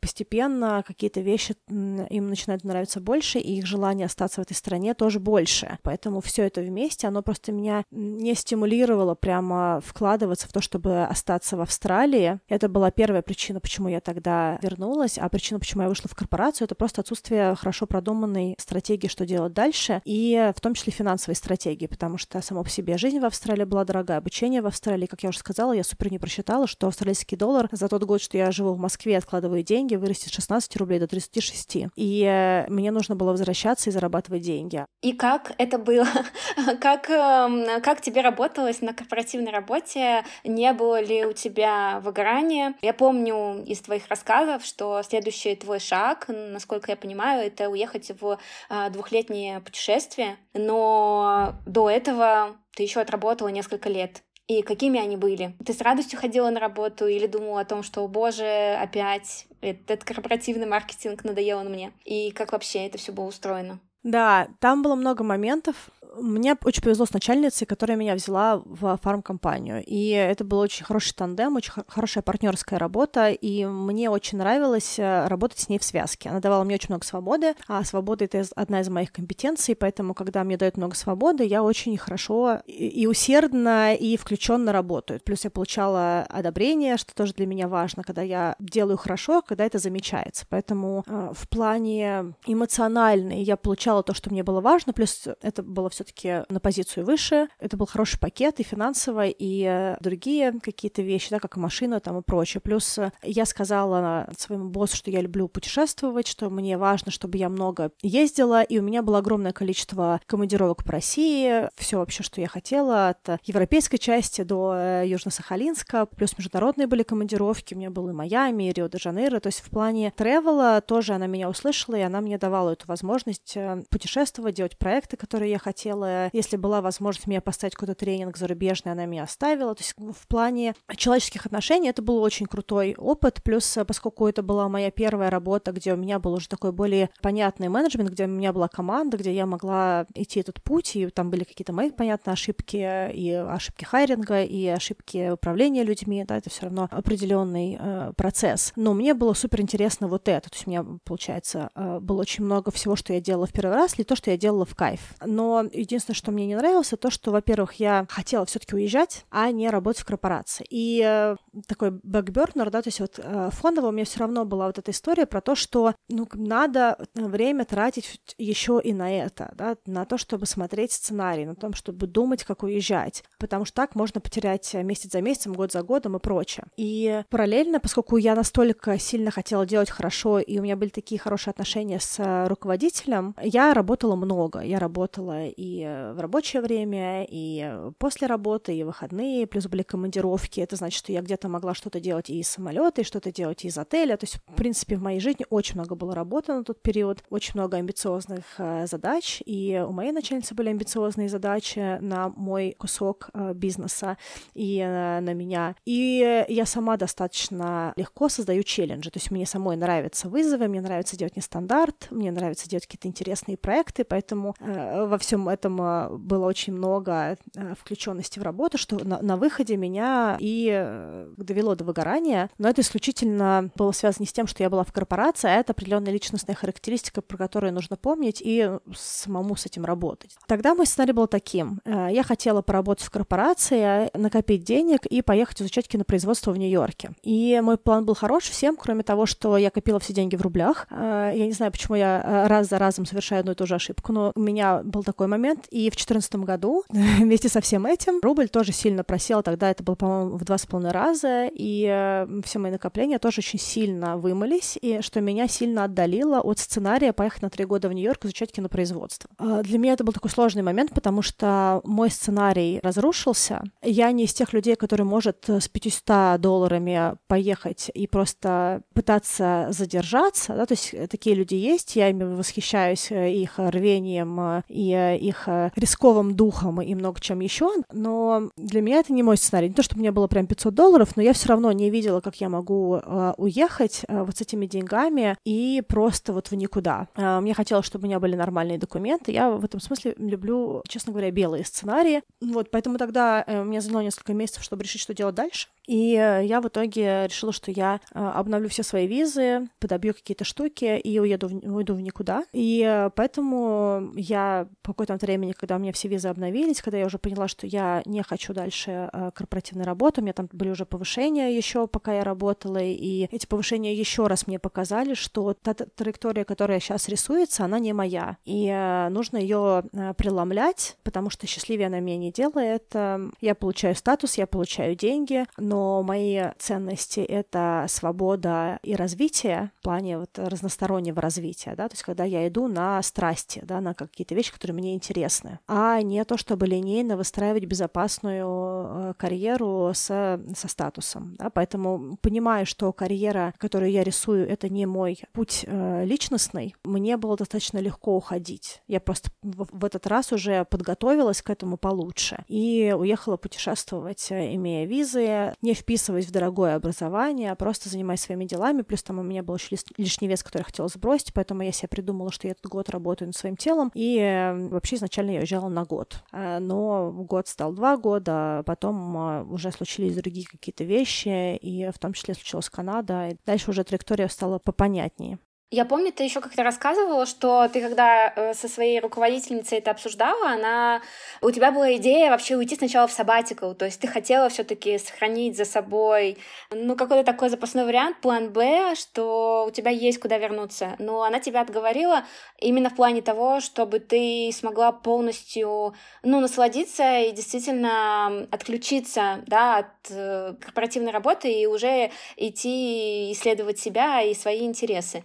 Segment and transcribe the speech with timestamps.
[0.00, 5.20] постепенно какие-то вещи им начинают нравиться больше, и их желание остаться в этой стране тоже
[5.20, 5.78] больше.
[5.82, 11.56] Поэтому все это вместе, оно просто меня не стимулировало прямо вкладываться в то, чтобы остаться
[11.56, 12.40] в Австралии.
[12.48, 16.66] Это была первая причина, почему я тогда вернулась, а причина, почему я вышла в корпорацию,
[16.66, 21.86] это просто отсутствие хорошо продуманной стратегии, что делать дальше, и в том числе финансовой стратегии,
[21.86, 25.28] потому что само по себе жизнь в Австралии была дорогая, обучение в Австралии, как я
[25.28, 28.74] уже сказала, я супер не просчитала, что австралийский доллар за тот год, что я живу
[28.74, 31.88] в Москве, откладываю деньги, вырастет с 16 рублей до 36.
[31.96, 34.84] И э, мне нужно было возвращаться и зарабатывать деньги.
[35.02, 36.06] И как это было?
[36.80, 40.24] как, эм, как тебе работалось на корпоративной работе?
[40.44, 42.74] Не было ли у тебя выгорания?
[42.82, 48.38] Я помню из твоих рассказов, что следующий твой шаг, насколько я понимаю, это уехать в
[48.68, 50.36] э, двухлетнее путешествие.
[50.54, 54.22] Но до этого ты еще отработала несколько лет.
[54.50, 55.54] И какими они были?
[55.64, 60.66] Ты с радостью ходила на работу или думала о том, что, боже, опять этот корпоративный
[60.66, 61.92] маркетинг надоел мне?
[62.04, 63.78] И как вообще это все было устроено?
[64.02, 69.82] Да, там было много моментов, мне очень повезло с начальницей, которая меня взяла в фармкомпанию.
[69.84, 75.26] И это был очень хороший тандем, очень хорошая партнерская работа, и мне очень нравилось э,
[75.28, 76.28] работать с ней в связке.
[76.30, 80.44] Она давала мне очень много свободы, а свобода— это одна из моих компетенций, поэтому, когда
[80.44, 85.20] мне дают много свободы, я очень хорошо и усердно, и включенно работаю.
[85.24, 89.78] Плюс я получала одобрение, что тоже для меня важно, когда я делаю хорошо, когда это
[89.78, 90.44] замечается.
[90.48, 95.88] Поэтому э, в плане эмоциональной я получала то, что мне было важно, плюс это было
[95.88, 97.48] все все-таки на позицию выше.
[97.58, 102.18] Это был хороший пакет и финансово, и э, другие какие-то вещи, да, как машина там
[102.18, 102.62] и прочее.
[102.62, 107.50] Плюс э, я сказала своему боссу, что я люблю путешествовать, что мне важно, чтобы я
[107.50, 112.48] много ездила, и у меня было огромное количество командировок по России, все вообще, что я
[112.48, 118.14] хотела, от европейской части до э, Южно-Сахалинска, плюс международные были командировки, у меня было и
[118.14, 122.38] Майами, и Рио-де-Жанейро, то есть в плане тревела тоже она меня услышала, и она мне
[122.38, 123.54] давала эту возможность
[123.88, 129.06] путешествовать, делать проекты, которые я хотела, если была возможность меня поставить какой-то тренинг зарубежный, она
[129.06, 129.74] меня оставила.
[129.74, 133.42] То есть в плане человеческих отношений это был очень крутой опыт.
[133.42, 137.10] Плюс, э, поскольку это была моя первая работа, где у меня был уже такой более
[137.22, 141.30] понятный менеджмент, где у меня была команда, где я могла идти этот путь, и там
[141.30, 146.64] были какие-то мои, понятные ошибки, и ошибки хайринга, и ошибки управления людьми, да, это все
[146.64, 148.72] равно определенный э, процесс.
[148.76, 150.50] Но мне было супер интересно вот это.
[150.50, 153.69] То есть у меня, получается, э, было очень много всего, что я делала в первый
[153.74, 155.14] раз, или то, что я делала в кайф.
[155.24, 159.70] Но единственное, что мне не нравилось, то, что, во-первых, я хотела все-таки уезжать, а не
[159.70, 160.66] работать в корпорации.
[160.68, 161.36] И э,
[161.66, 164.90] такой бэкбернер, да, то есть вот э, фоново у меня все равно была вот эта
[164.90, 170.18] история про то, что ну, надо время тратить еще и на это, да, на то,
[170.18, 175.12] чтобы смотреть сценарий, на том, чтобы думать, как уезжать, потому что так можно потерять месяц
[175.12, 176.64] за месяцем, год за годом и прочее.
[176.76, 181.52] И параллельно, поскольку я настолько сильно хотела делать хорошо, и у меня были такие хорошие
[181.52, 184.60] отношения с руководителем, я работала много.
[184.60, 190.60] Я работала и в рабочее время, и после работы, и выходные, плюс были командировки.
[190.60, 193.68] Это значит, что я где-то могла что-то делать и из самолета, и что-то делать и
[193.68, 194.16] из отеля.
[194.16, 197.52] То есть, в принципе, в моей жизни очень много было работы на тот период, очень
[197.54, 203.52] много амбициозных э, задач, и у моей начальницы были амбициозные задачи на мой кусок э,
[203.54, 204.16] бизнеса
[204.54, 205.74] и э, на меня.
[205.84, 209.10] И я сама достаточно легко создаю челленджи.
[209.10, 213.49] То есть мне самой нравятся вызовы, мне нравится делать нестандарт, мне нравится делать какие-то интересные
[213.56, 219.04] проекты, поэтому э, во всем этом э, было очень много э, включенности в работу, что
[219.04, 224.32] на, на выходе меня и довело до выгорания, но это исключительно было связано не с
[224.32, 228.42] тем, что я была в корпорации, а это определенная личностная характеристика, про которую нужно помнить
[228.44, 230.36] и самому с этим работать.
[230.46, 231.80] Тогда мой сценарий был таким.
[231.84, 237.12] Я хотела поработать в корпорации, накопить денег и поехать изучать кинопроизводство в Нью-Йорке.
[237.22, 240.86] И мой план был хорош всем, кроме того, что я копила все деньги в рублях.
[240.90, 244.32] Я не знаю, почему я раз за разом совершаю одну и ту же ошибку, но
[244.34, 248.72] у меня был такой момент, и в 2014 году вместе со всем этим рубль тоже
[248.72, 249.42] сильно просел.
[249.42, 251.48] Тогда это было, по-моему, в два с половиной раза.
[251.52, 256.58] И э, все мои накопления тоже очень сильно вымылись, и что меня сильно отдалило от
[256.58, 259.30] сценария поехать на три года в Нью-Йорк изучать кинопроизводство.
[259.38, 263.62] А для меня это был такой сложный момент, потому что мой сценарий разрушился.
[263.82, 270.54] Я не из тех людей, которые может с 500 долларами поехать и просто пытаться задержаться.
[270.54, 270.66] Да?
[270.66, 276.34] То есть такие люди есть, я ими восхищаюсь э, их рвением э, и их рисковым
[276.34, 279.68] духом и много чем еще, но для меня это не мой сценарий.
[279.68, 282.20] Не то, чтобы у меня было прям 500 долларов, но я все равно не видела,
[282.20, 287.08] как я могу э, уехать э, вот с этими деньгами и просто вот в никуда.
[287.16, 289.32] Э, мне хотелось, чтобы у меня были нормальные документы.
[289.32, 292.22] Я в этом смысле люблю, честно говоря, белые сценарии.
[292.40, 295.68] Вот, поэтому тогда э, мне заняло несколько месяцев, чтобы решить, что делать дальше.
[295.90, 300.44] И э, я в итоге решила, что я э, обновлю все свои визы, подобью какие-то
[300.44, 302.44] штуки и уеду в, уйду в никуда.
[302.52, 307.06] И э, поэтому я по какой-то времени, когда у меня все визы обновились, когда я
[307.06, 311.56] уже поняла, что я не хочу дальше корпоративной работы, у меня там были уже повышения
[311.56, 316.78] еще, пока я работала, и эти повышения еще раз мне показали, что та траектория, которая
[316.78, 318.36] сейчас рисуется, она не моя.
[318.44, 318.68] И
[319.10, 319.82] нужно ее
[320.16, 322.94] преломлять, потому что счастливее она меня не делает.
[323.40, 329.82] Я получаю статус, я получаю деньги, но но мои ценности— это свобода и развитие в
[329.82, 334.34] плане вот разностороннего развития, да, то есть когда я иду на страсти, да, на какие-то
[334.34, 340.06] вещи, которые мне интересны, а не то, чтобы линейно выстраивать безопасную э, карьеру с,
[340.54, 346.04] со статусом, да, поэтому понимая, что карьера, которую я рисую, это не мой путь э,
[346.04, 348.82] личностный, мне было достаточно легко уходить.
[348.86, 354.54] Я просто в, в этот раз уже подготовилась к этому получше и уехала путешествовать, э,
[354.56, 358.82] имея визы, не вписываясь в дорогое образование, а просто занимаясь своими делами.
[358.82, 361.88] Плюс там у меня был еще лишний вес, который я хотела сбросить, поэтому я себе
[361.88, 363.90] придумала, что я этот год работаю над своим телом.
[363.94, 366.22] И э, вообще изначально я уезжала на год.
[366.32, 371.98] Э, но год стал два года, а потом уже случились другие какие-то вещи, и в
[371.98, 373.28] том числе случилась Канада.
[373.28, 375.38] И дальше уже траектория стала попонятнее.
[375.72, 380.50] Я помню, ты еще как-то рассказывала, что ты когда э, со своей руководительницей это обсуждала,
[380.50, 381.00] она
[381.42, 385.56] у тебя была идея вообще уйти сначала в сабатикл, то есть ты хотела все-таки сохранить
[385.56, 386.38] за собой,
[386.72, 390.96] ну, какой-то такой запасной вариант, план Б, что у тебя есть куда вернуться.
[390.98, 392.24] Но она тебя отговорила
[392.58, 400.10] именно в плане того, чтобы ты смогла полностью, ну, насладиться и действительно отключиться, да, от
[400.10, 405.22] э, корпоративной работы и уже идти исследовать себя и свои интересы.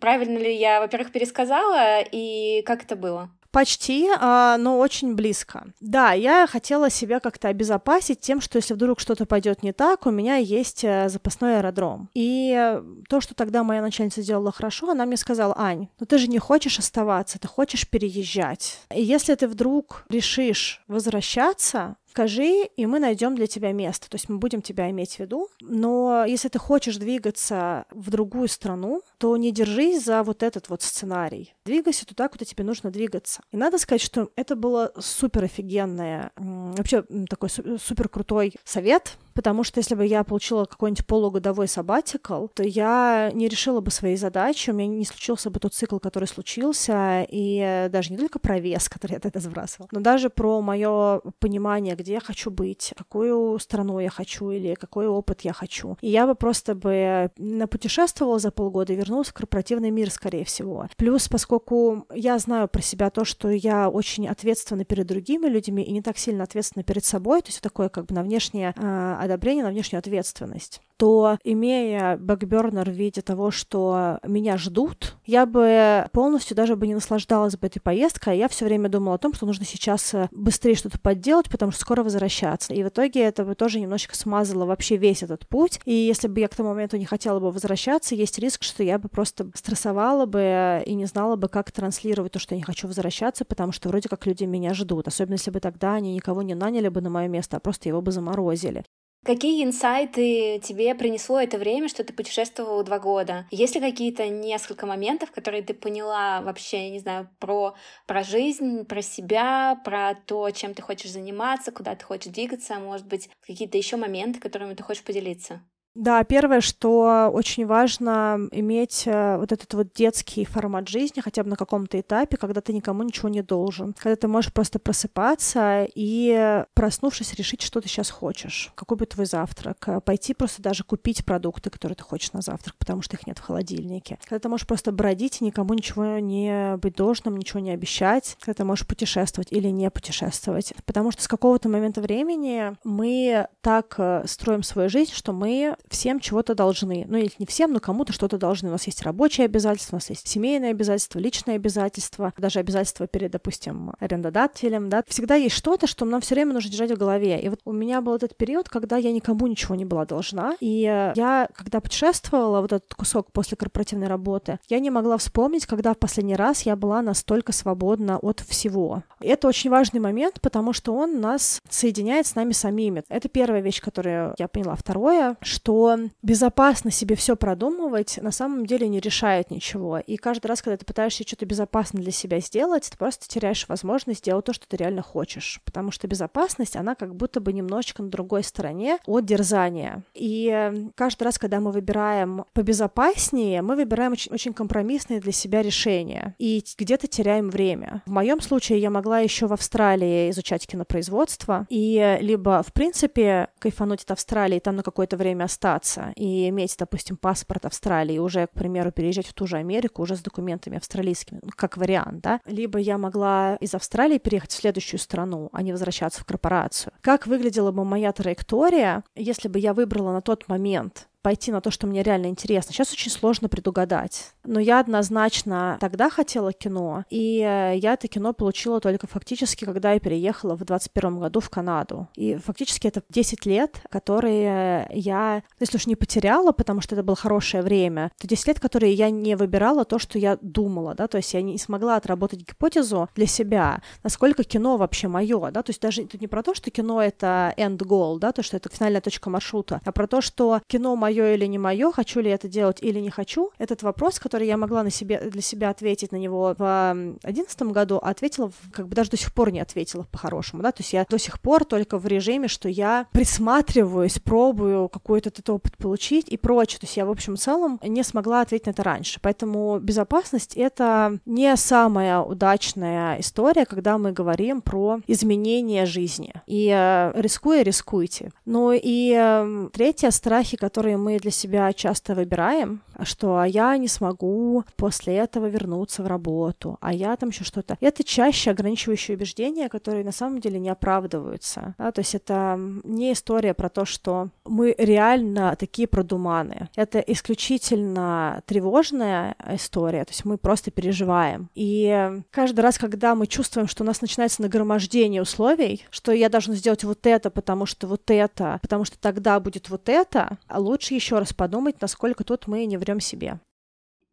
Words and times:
Правильно 0.00 0.38
ли 0.38 0.54
я, 0.56 0.80
во-первых, 0.80 1.12
пересказала 1.12 2.00
и 2.00 2.62
как 2.62 2.84
это 2.84 2.96
было? 2.96 3.30
Почти, 3.50 4.08
а, 4.20 4.56
но 4.58 4.78
очень 4.78 5.14
близко. 5.16 5.66
Да, 5.80 6.12
я 6.12 6.46
хотела 6.46 6.88
себя 6.88 7.18
как-то 7.18 7.48
обезопасить 7.48 8.20
тем, 8.20 8.40
что 8.40 8.58
если 8.58 8.74
вдруг 8.74 9.00
что-то 9.00 9.26
пойдет 9.26 9.64
не 9.64 9.72
так, 9.72 10.06
у 10.06 10.10
меня 10.10 10.36
есть 10.36 10.84
э, 10.84 11.08
запасной 11.08 11.58
аэродром. 11.58 12.08
И 12.14 12.78
то, 13.08 13.20
что 13.20 13.34
тогда 13.34 13.64
моя 13.64 13.82
начальница 13.82 14.22
делала 14.22 14.52
хорошо, 14.52 14.90
она 14.90 15.04
мне 15.04 15.16
сказала, 15.16 15.54
Ань, 15.58 15.88
ну 15.98 16.06
ты 16.06 16.18
же 16.18 16.28
не 16.28 16.38
хочешь 16.38 16.78
оставаться, 16.78 17.40
ты 17.40 17.48
хочешь 17.48 17.88
переезжать. 17.88 18.78
И 18.94 19.02
если 19.02 19.34
ты 19.34 19.48
вдруг 19.48 20.04
решишь 20.08 20.84
возвращаться, 20.86 21.96
скажи, 22.10 22.64
и 22.76 22.86
мы 22.86 22.98
найдем 22.98 23.36
для 23.36 23.46
тебя 23.46 23.72
место. 23.72 24.10
То 24.10 24.16
есть 24.16 24.28
мы 24.28 24.38
будем 24.38 24.62
тебя 24.62 24.90
иметь 24.90 25.16
в 25.16 25.18
виду. 25.20 25.48
Но 25.60 26.24
если 26.26 26.48
ты 26.48 26.58
хочешь 26.58 26.96
двигаться 26.96 27.86
в 27.90 28.10
другую 28.10 28.48
страну, 28.48 29.02
то 29.18 29.36
не 29.36 29.52
держись 29.52 30.04
за 30.04 30.22
вот 30.22 30.42
этот 30.42 30.68
вот 30.68 30.82
сценарий. 30.82 31.54
Двигайся 31.64 32.06
туда, 32.06 32.28
куда 32.28 32.44
тебе 32.44 32.64
нужно 32.64 32.90
двигаться. 32.90 33.42
И 33.52 33.56
надо 33.56 33.78
сказать, 33.78 34.02
что 34.02 34.30
это 34.36 34.56
было 34.56 34.92
супер 34.98 35.44
офигенное, 35.44 36.32
вообще 36.36 37.04
такой 37.28 37.48
супер 37.50 38.08
крутой 38.08 38.54
совет, 38.64 39.16
потому 39.34 39.64
что 39.64 39.78
если 39.78 39.94
бы 39.94 40.04
я 40.06 40.24
получила 40.24 40.64
какой-нибудь 40.64 41.06
полугодовой 41.06 41.68
сабатикл, 41.68 42.46
то 42.48 42.62
я 42.62 43.30
не 43.34 43.48
решила 43.48 43.80
бы 43.80 43.90
свои 43.90 44.16
задачи, 44.16 44.70
у 44.70 44.74
меня 44.74 44.88
не 44.88 45.04
случился 45.04 45.50
бы 45.50 45.60
тот 45.60 45.74
цикл, 45.74 45.98
который 45.98 46.26
случился, 46.26 47.26
и 47.28 47.88
даже 47.90 48.12
не 48.12 48.18
только 48.18 48.38
про 48.38 48.58
вес, 48.58 48.88
который 48.90 49.12
я 49.14 49.20
тогда 49.20 49.40
сбрасывала, 49.40 49.88
но 49.92 50.00
даже 50.00 50.30
про 50.30 50.60
мое 50.60 51.20
понимание, 51.38 51.94
где 51.94 52.14
я 52.14 52.20
хочу 52.20 52.50
быть, 52.50 52.92
какую 52.96 53.58
страну 53.58 53.98
я 54.00 54.10
хочу 54.10 54.50
или 54.50 54.74
какой 54.74 55.06
опыт 55.08 55.42
я 55.42 55.52
хочу. 55.52 55.96
И 56.00 56.08
я 56.08 56.26
бы 56.26 56.34
просто 56.34 56.74
бы 56.74 57.30
напутешествовала 57.36 58.38
за 58.38 58.50
полгода 58.50 58.92
и 58.92 58.96
вернулась 58.96 59.28
в 59.28 59.32
корпоративный 59.32 59.90
мир, 59.90 60.10
скорее 60.10 60.44
всего. 60.44 60.86
Плюс, 60.96 61.28
поскольку 61.28 62.06
я 62.14 62.38
знаю 62.38 62.68
про 62.68 62.82
себя 62.82 63.10
то, 63.10 63.24
что 63.24 63.48
я 63.48 63.88
очень 63.88 64.28
ответственна 64.28 64.84
перед 64.84 65.06
другими 65.06 65.46
людьми 65.46 65.82
и 65.82 65.92
не 65.92 66.02
так 66.02 66.18
сильно 66.18 66.44
ответственна 66.44 66.82
перед 66.82 67.04
собой, 67.04 67.42
то 67.42 67.48
есть 67.48 67.60
такое 67.60 67.88
как 67.88 68.06
бы 68.06 68.14
на 68.14 68.22
внешнее 68.22 68.74
э, 68.76 69.16
одобрение, 69.20 69.64
на 69.64 69.70
внешнюю 69.70 69.98
ответственность, 69.98 70.80
то 71.00 71.38
имея 71.44 72.18
бэкбернер 72.18 72.90
в 72.90 72.92
виде 72.92 73.22
того, 73.22 73.50
что 73.50 74.18
меня 74.22 74.58
ждут, 74.58 75.16
я 75.24 75.46
бы 75.46 76.06
полностью 76.12 76.54
даже 76.54 76.76
бы 76.76 76.86
не 76.86 76.94
наслаждалась 76.94 77.56
бы 77.56 77.66
этой 77.68 77.80
поездкой, 77.80 78.34
а 78.34 78.36
я 78.36 78.48
все 78.48 78.66
время 78.66 78.90
думала 78.90 79.14
о 79.14 79.18
том, 79.18 79.32
что 79.32 79.46
нужно 79.46 79.64
сейчас 79.64 80.12
э, 80.12 80.28
быстрее 80.30 80.74
что-то 80.74 81.00
подделать, 81.00 81.48
потому 81.48 81.72
что 81.72 81.80
скоро 81.80 82.02
возвращаться. 82.02 82.74
И 82.74 82.82
в 82.82 82.88
итоге 82.88 83.22
это 83.22 83.46
бы 83.46 83.54
тоже 83.54 83.80
немножечко 83.80 84.14
смазало 84.14 84.66
вообще 84.66 84.98
весь 84.98 85.22
этот 85.22 85.48
путь. 85.48 85.80
И 85.86 85.94
если 85.94 86.28
бы 86.28 86.40
я 86.40 86.48
к 86.48 86.54
тому 86.54 86.68
моменту 86.68 86.98
не 86.98 87.06
хотела 87.06 87.40
бы 87.40 87.50
возвращаться, 87.50 88.14
есть 88.14 88.38
риск, 88.38 88.62
что 88.62 88.82
я 88.82 88.98
бы 88.98 89.08
просто 89.08 89.50
стрессовала 89.54 90.26
бы 90.26 90.82
и 90.84 90.92
не 90.92 91.06
знала 91.06 91.36
бы, 91.36 91.48
как 91.48 91.72
транслировать 91.72 92.32
то, 92.32 92.38
что 92.38 92.54
я 92.54 92.58
не 92.58 92.64
хочу 92.64 92.86
возвращаться, 92.86 93.46
потому 93.46 93.72
что 93.72 93.88
вроде 93.88 94.10
как 94.10 94.26
люди 94.26 94.44
меня 94.44 94.74
ждут. 94.74 95.08
Особенно 95.08 95.34
если 95.34 95.50
бы 95.50 95.60
тогда 95.60 95.94
они 95.94 96.12
никого 96.12 96.42
не 96.42 96.54
наняли 96.54 96.88
бы 96.88 97.00
на 97.00 97.08
мое 97.08 97.28
место, 97.28 97.56
а 97.56 97.60
просто 97.60 97.88
его 97.88 98.02
бы 98.02 98.12
заморозили. 98.12 98.84
Какие 99.22 99.64
инсайты 99.64 100.60
тебе 100.60 100.94
принесло 100.94 101.40
это 101.40 101.58
время, 101.58 101.88
что 101.88 102.02
ты 102.04 102.12
путешествовала 102.14 102.82
два 102.82 102.98
года? 102.98 103.46
Есть 103.50 103.74
ли 103.74 103.80
какие-то 103.80 104.28
несколько 104.28 104.86
моментов, 104.86 105.30
которые 105.30 105.62
ты 105.62 105.74
поняла 105.74 106.40
вообще, 106.40 106.88
не 106.90 107.00
знаю, 107.00 107.28
про, 107.38 107.74
про 108.06 108.22
жизнь, 108.22 108.84
про 108.86 109.02
себя, 109.02 109.80
про 109.84 110.14
то, 110.14 110.50
чем 110.50 110.72
ты 110.74 110.80
хочешь 110.80 111.10
заниматься, 111.10 111.70
куда 111.70 111.94
ты 111.96 112.04
хочешь 112.04 112.32
двигаться, 112.32 112.78
может 112.80 113.06
быть, 113.06 113.28
какие-то 113.46 113.76
еще 113.76 113.96
моменты, 113.96 114.40
которыми 114.40 114.74
ты 114.74 114.82
хочешь 114.82 115.04
поделиться? 115.04 115.62
Да, 115.96 116.22
первое, 116.22 116.60
что 116.60 117.30
очень 117.32 117.66
важно 117.66 118.48
иметь 118.52 119.02
э, 119.06 119.36
вот 119.38 119.50
этот 119.50 119.74
вот 119.74 119.92
детский 119.92 120.44
формат 120.44 120.88
жизни, 120.88 121.20
хотя 121.20 121.42
бы 121.42 121.50
на 121.50 121.56
каком-то 121.56 121.98
этапе, 122.00 122.36
когда 122.36 122.60
ты 122.60 122.72
никому 122.72 123.02
ничего 123.02 123.28
не 123.28 123.42
должен, 123.42 123.94
когда 123.98 124.14
ты 124.14 124.28
можешь 124.28 124.52
просто 124.52 124.78
просыпаться 124.78 125.88
и, 125.92 126.64
проснувшись, 126.74 127.34
решить, 127.34 127.62
что 127.62 127.80
ты 127.80 127.88
сейчас 127.88 128.08
хочешь, 128.08 128.70
какой 128.76 128.98
будет 128.98 129.10
твой 129.10 129.26
завтрак, 129.26 129.88
э, 129.88 130.00
пойти 130.00 130.32
просто 130.32 130.62
даже 130.62 130.84
купить 130.84 131.24
продукты, 131.24 131.70
которые 131.70 131.96
ты 131.96 132.04
хочешь 132.04 132.32
на 132.32 132.40
завтрак, 132.40 132.76
потому 132.76 133.02
что 133.02 133.16
их 133.16 133.26
нет 133.26 133.38
в 133.38 133.42
холодильнике, 133.42 134.18
когда 134.22 134.38
ты 134.38 134.48
можешь 134.48 134.68
просто 134.68 134.92
бродить 134.92 135.40
и 135.40 135.44
никому 135.44 135.74
ничего 135.74 136.20
не 136.20 136.76
быть 136.76 136.94
должным, 136.94 137.36
ничего 137.36 137.58
не 137.58 137.72
обещать, 137.72 138.36
когда 138.40 138.58
ты 138.58 138.64
можешь 138.64 138.86
путешествовать 138.86 139.50
или 139.50 139.68
не 139.68 139.90
путешествовать, 139.90 140.72
потому 140.86 141.10
что 141.10 141.24
с 141.24 141.28
какого-то 141.28 141.68
момента 141.68 142.00
времени 142.00 142.76
мы 142.84 143.48
так 143.60 143.96
э, 143.98 144.22
строим 144.26 144.62
свою 144.62 144.88
жизнь, 144.88 145.12
что 145.12 145.32
мы 145.32 145.76
всем 145.90 146.20
чего-то 146.20 146.54
должны. 146.54 147.04
Ну, 147.08 147.18
или 147.18 147.32
не 147.38 147.46
всем, 147.46 147.72
но 147.72 147.80
кому-то 147.80 148.12
что-то 148.12 148.38
должны. 148.38 148.68
У 148.68 148.72
нас 148.72 148.86
есть 148.86 149.02
рабочие 149.02 149.44
обязательства, 149.44 149.96
у 149.96 149.98
нас 149.98 150.08
есть 150.10 150.26
семейные 150.26 150.70
обязательства, 150.70 151.18
личные 151.18 151.56
обязательства, 151.56 152.32
даже 152.38 152.60
обязательства 152.60 153.06
перед, 153.06 153.32
допустим, 153.32 153.92
арендодателем, 153.98 154.88
да. 154.88 155.02
Всегда 155.08 155.34
есть 155.34 155.56
что-то, 155.56 155.86
что 155.86 156.04
нам 156.04 156.20
все 156.20 156.34
время 156.34 156.54
нужно 156.54 156.70
держать 156.70 156.92
в 156.92 156.96
голове. 156.96 157.40
И 157.40 157.48
вот 157.48 157.60
у 157.64 157.72
меня 157.72 158.00
был 158.00 158.14
этот 158.14 158.36
период, 158.36 158.68
когда 158.68 158.96
я 158.96 159.12
никому 159.12 159.46
ничего 159.46 159.74
не 159.74 159.84
была 159.84 160.06
должна. 160.06 160.56
И 160.60 160.80
я, 160.82 161.48
когда 161.54 161.80
путешествовала, 161.80 162.60
вот 162.60 162.72
этот 162.72 162.94
кусок 162.94 163.32
после 163.32 163.56
корпоративной 163.56 164.06
работы, 164.06 164.58
я 164.68 164.78
не 164.78 164.90
могла 164.90 165.18
вспомнить, 165.18 165.66
когда 165.66 165.94
в 165.94 165.98
последний 165.98 166.36
раз 166.36 166.62
я 166.62 166.76
была 166.76 167.02
настолько 167.02 167.52
свободна 167.52 168.18
от 168.18 168.40
всего. 168.40 169.02
Это 169.18 169.48
очень 169.48 169.70
важный 169.70 170.00
момент, 170.00 170.40
потому 170.40 170.72
что 170.72 170.94
он 170.94 171.20
нас 171.20 171.60
соединяет 171.68 172.26
с 172.26 172.34
нами 172.34 172.52
самими. 172.52 173.02
Это 173.08 173.28
первая 173.28 173.60
вещь, 173.60 173.80
которую 173.80 174.34
я 174.38 174.48
поняла. 174.48 174.76
Второе, 174.76 175.36
что 175.42 175.79
что 175.80 176.10
безопасно 176.22 176.90
себе 176.90 177.16
все 177.16 177.36
продумывать 177.36 178.18
на 178.22 178.30
самом 178.30 178.66
деле 178.66 178.88
не 178.88 179.00
решает 179.00 179.50
ничего. 179.50 179.98
И 179.98 180.16
каждый 180.16 180.46
раз, 180.46 180.62
когда 180.62 180.76
ты 180.76 180.84
пытаешься 180.84 181.24
что-то 181.26 181.46
безопасно 181.46 182.00
для 182.00 182.12
себя 182.12 182.40
сделать, 182.40 182.88
ты 182.90 182.96
просто 182.96 183.28
теряешь 183.28 183.66
возможность 183.68 184.20
сделать 184.20 184.44
то, 184.44 184.52
что 184.52 184.68
ты 184.68 184.76
реально 184.76 185.02
хочешь. 185.02 185.60
Потому 185.64 185.90
что 185.90 186.06
безопасность, 186.06 186.76
она 186.76 186.94
как 186.94 187.14
будто 187.14 187.40
бы 187.40 187.52
немножечко 187.52 188.02
на 188.02 188.10
другой 188.10 188.44
стороне 188.44 188.98
от 189.06 189.24
дерзания. 189.24 190.02
И 190.14 190.90
каждый 190.94 191.24
раз, 191.24 191.38
когда 191.38 191.60
мы 191.60 191.72
выбираем 191.72 192.44
побезопаснее, 192.52 193.62
мы 193.62 193.76
выбираем 193.76 194.12
очень, 194.12 194.32
очень 194.32 194.52
компромиссные 194.52 195.20
для 195.20 195.32
себя 195.32 195.62
решения. 195.62 196.34
И 196.38 196.64
где-то 196.78 197.06
теряем 197.06 197.50
время. 197.50 198.02
В 198.06 198.10
моем 198.10 198.40
случае 198.40 198.80
я 198.80 198.90
могла 198.90 199.20
еще 199.20 199.46
в 199.46 199.52
Австралии 199.52 200.30
изучать 200.30 200.66
кинопроизводство 200.66 201.66
и 201.68 202.18
либо, 202.20 202.62
в 202.62 202.72
принципе, 202.72 203.48
кайфануть 203.58 204.02
от 204.02 204.12
Австралии, 204.12 204.58
там 204.58 204.76
на 204.76 204.82
какое-то 204.82 205.16
время 205.16 205.44
остаться, 205.44 205.69
остаться 205.70 206.12
и 206.16 206.48
иметь, 206.48 206.74
допустим, 206.78 207.16
паспорт 207.16 207.66
Австралии 207.66 208.16
и 208.16 208.18
уже, 208.18 208.46
к 208.46 208.50
примеру, 208.50 208.92
переезжать 208.92 209.26
в 209.26 209.34
ту 209.34 209.46
же 209.46 209.56
Америку 209.56 210.02
уже 210.02 210.16
с 210.16 210.20
документами 210.20 210.76
австралийскими, 210.76 211.40
ну, 211.42 211.50
как 211.54 211.76
вариант, 211.76 212.20
да, 212.22 212.40
либо 212.46 212.78
я 212.78 212.98
могла 212.98 213.56
из 213.56 213.74
Австралии 213.74 214.18
переехать 214.18 214.50
в 214.50 214.56
следующую 214.56 215.00
страну, 215.00 215.48
а 215.52 215.62
не 215.62 215.72
возвращаться 215.72 216.20
в 216.20 216.24
корпорацию. 216.24 216.92
Как 217.00 217.26
выглядела 217.26 217.72
бы 217.72 217.84
моя 217.84 218.12
траектория, 218.12 219.04
если 219.14 219.48
бы 219.48 219.58
я 219.58 219.74
выбрала 219.74 220.12
на 220.12 220.20
тот 220.20 220.48
момент 220.48 221.08
пойти 221.22 221.52
на 221.52 221.60
то, 221.60 221.70
что 221.70 221.86
мне 221.86 222.02
реально 222.02 222.26
интересно. 222.26 222.72
Сейчас 222.72 222.92
очень 222.92 223.10
сложно 223.10 223.48
предугадать. 223.48 224.32
Но 224.44 224.60
я 224.60 224.80
однозначно 224.80 225.76
тогда 225.80 226.10
хотела 226.10 226.52
кино, 226.52 227.04
и 227.10 227.40
э, 227.40 227.76
я 227.76 227.94
это 227.94 228.08
кино 228.08 228.32
получила 228.32 228.80
только 228.80 229.06
фактически, 229.06 229.64
когда 229.64 229.92
я 229.92 230.00
переехала 230.00 230.56
в 230.56 230.64
21 230.64 231.20
году 231.20 231.40
в 231.40 231.50
Канаду. 231.50 232.08
И 232.14 232.36
фактически 232.36 232.86
это 232.86 233.02
10 233.08 233.46
лет, 233.46 233.82
которые 233.90 234.88
я, 234.90 235.42
если 235.58 235.76
уж 235.76 235.86
не 235.86 235.96
потеряла, 235.96 236.52
потому 236.52 236.80
что 236.80 236.94
это 236.94 237.02
было 237.02 237.16
хорошее 237.16 237.62
время, 237.62 238.10
то 238.18 238.26
10 238.26 238.46
лет, 238.48 238.60
которые 238.60 238.92
я 238.94 239.10
не 239.10 239.36
выбирала 239.36 239.84
то, 239.84 239.98
что 239.98 240.18
я 240.18 240.38
думала, 240.40 240.94
да, 240.94 241.06
то 241.06 241.18
есть 241.18 241.34
я 241.34 241.42
не 241.42 241.58
смогла 241.58 241.96
отработать 241.96 242.40
гипотезу 242.40 243.08
для 243.14 243.26
себя, 243.26 243.82
насколько 244.02 244.44
кино 244.44 244.76
вообще 244.76 245.08
мое, 245.08 245.50
да, 245.50 245.62
то 245.62 245.70
есть 245.70 245.80
даже 245.82 246.04
тут 246.06 246.20
не 246.20 246.28
про 246.28 246.42
то, 246.42 246.54
что 246.54 246.70
кино 246.70 247.02
это 247.02 247.54
end 247.56 247.78
goal, 247.78 248.18
да, 248.18 248.32
то, 248.32 248.42
что 248.42 248.56
это 248.56 248.68
финальная 248.70 249.00
точка 249.00 249.30
маршрута, 249.30 249.80
а 249.84 249.92
про 249.92 250.06
то, 250.06 250.20
что 250.20 250.60
кино 250.66 250.96
мое 250.96 251.09
мое 251.10 251.34
или 251.34 251.46
не 251.46 251.58
мое, 251.58 251.90
хочу 251.90 252.20
ли 252.20 252.30
это 252.30 252.48
делать 252.48 252.78
или 252.80 253.00
не 253.00 253.10
хочу, 253.10 253.50
этот 253.58 253.82
вопрос, 253.82 254.20
который 254.20 254.46
я 254.46 254.56
могла 254.56 254.82
на 254.84 254.90
себе, 254.90 255.18
для 255.18 255.42
себя 255.42 255.70
ответить 255.70 256.12
на 256.12 256.16
него 256.16 256.54
в 256.56 257.16
одиннадцатом 257.24 257.72
году, 257.72 257.98
а 258.00 258.10
ответила, 258.10 258.52
как 258.72 258.86
бы 258.86 258.94
даже 258.94 259.10
до 259.10 259.16
сих 259.16 259.34
пор 259.34 259.50
не 259.50 259.60
ответила 259.60 260.06
по-хорошему, 260.10 260.62
да, 260.62 260.70
то 260.70 260.82
есть 260.82 260.92
я 260.92 261.04
до 261.08 261.18
сих 261.18 261.40
пор 261.40 261.64
только 261.64 261.98
в 261.98 262.06
режиме, 262.06 262.46
что 262.46 262.68
я 262.68 263.06
присматриваюсь, 263.12 264.18
пробую 264.20 264.88
какой-то 264.88 265.30
этот 265.30 265.50
опыт 265.50 265.76
получить 265.76 266.28
и 266.28 266.36
прочее, 266.36 266.78
то 266.78 266.86
есть 266.86 266.96
я, 266.96 267.04
в 267.04 267.10
общем, 267.10 267.36
целом 267.36 267.80
не 267.82 268.04
смогла 268.04 268.42
ответить 268.42 268.66
на 268.66 268.70
это 268.70 268.84
раньше, 268.84 269.18
поэтому 269.20 269.80
безопасность— 269.80 270.54
это 270.56 271.18
не 271.26 271.56
самая 271.56 272.20
удачная 272.20 273.20
история, 273.20 273.66
когда 273.66 273.98
мы 273.98 274.12
говорим 274.12 274.60
про 274.60 275.00
изменение 275.08 275.86
жизни, 275.86 276.32
и 276.46 276.70
э, 276.72 277.12
рискуя, 277.20 277.62
рискуйте. 277.62 278.30
Ну 278.44 278.72
и 278.72 279.12
э, 279.16 279.68
третье— 279.72 280.10
страхи, 280.20 280.56
которые 280.56 280.99
мы 281.02 281.18
для 281.18 281.30
себя 281.30 281.72
часто 281.72 282.14
выбираем, 282.14 282.82
что 283.02 283.38
а 283.38 283.46
я 283.46 283.76
не 283.76 283.88
смогу 283.88 284.64
после 284.76 285.16
этого 285.16 285.46
вернуться 285.46 286.02
в 286.02 286.06
работу, 286.06 286.76
а 286.80 286.92
я 286.92 287.16
там 287.16 287.30
еще 287.30 287.44
что-то. 287.44 287.76
Это 287.80 288.04
чаще 288.04 288.50
ограничивающие 288.50 289.16
убеждения, 289.16 289.68
которые 289.68 290.04
на 290.04 290.12
самом 290.12 290.40
деле 290.40 290.58
не 290.58 290.68
оправдываются. 290.68 291.74
Да? 291.78 291.92
То 291.92 292.00
есть 292.00 292.14
это 292.14 292.56
не 292.84 293.12
история 293.12 293.54
про 293.54 293.68
то, 293.68 293.84
что 293.84 294.28
мы 294.44 294.74
реально 294.78 295.56
такие 295.58 295.88
продуманы. 295.88 296.68
Это 296.76 296.98
исключительно 297.00 298.42
тревожная 298.46 299.34
история, 299.52 300.04
то 300.04 300.10
есть 300.10 300.24
мы 300.24 300.38
просто 300.38 300.70
переживаем. 300.70 301.48
И 301.54 302.22
каждый 302.30 302.60
раз, 302.60 302.78
когда 302.78 303.14
мы 303.14 303.26
чувствуем, 303.26 303.68
что 303.68 303.82
у 303.82 303.86
нас 303.86 304.00
начинается 304.00 304.42
нагромождение 304.42 305.22
условий, 305.22 305.84
что 305.90 306.12
я 306.12 306.28
должен 306.28 306.54
сделать 306.54 306.84
вот 306.84 307.06
это, 307.06 307.30
потому 307.30 307.66
что 307.66 307.86
вот 307.86 308.10
это, 308.10 308.58
потому 308.62 308.84
что 308.84 308.98
тогда 308.98 309.40
будет 309.40 309.70
вот 309.70 309.88
это, 309.88 310.38
а 310.46 310.60
лучше 310.90 310.94
еще 310.94 311.18
раз 311.18 311.32
подумать, 311.32 311.80
насколько 311.80 312.24
тут 312.24 312.46
мы 312.46 312.66
не 312.66 312.76
врем 312.76 313.00
себе. 313.00 313.38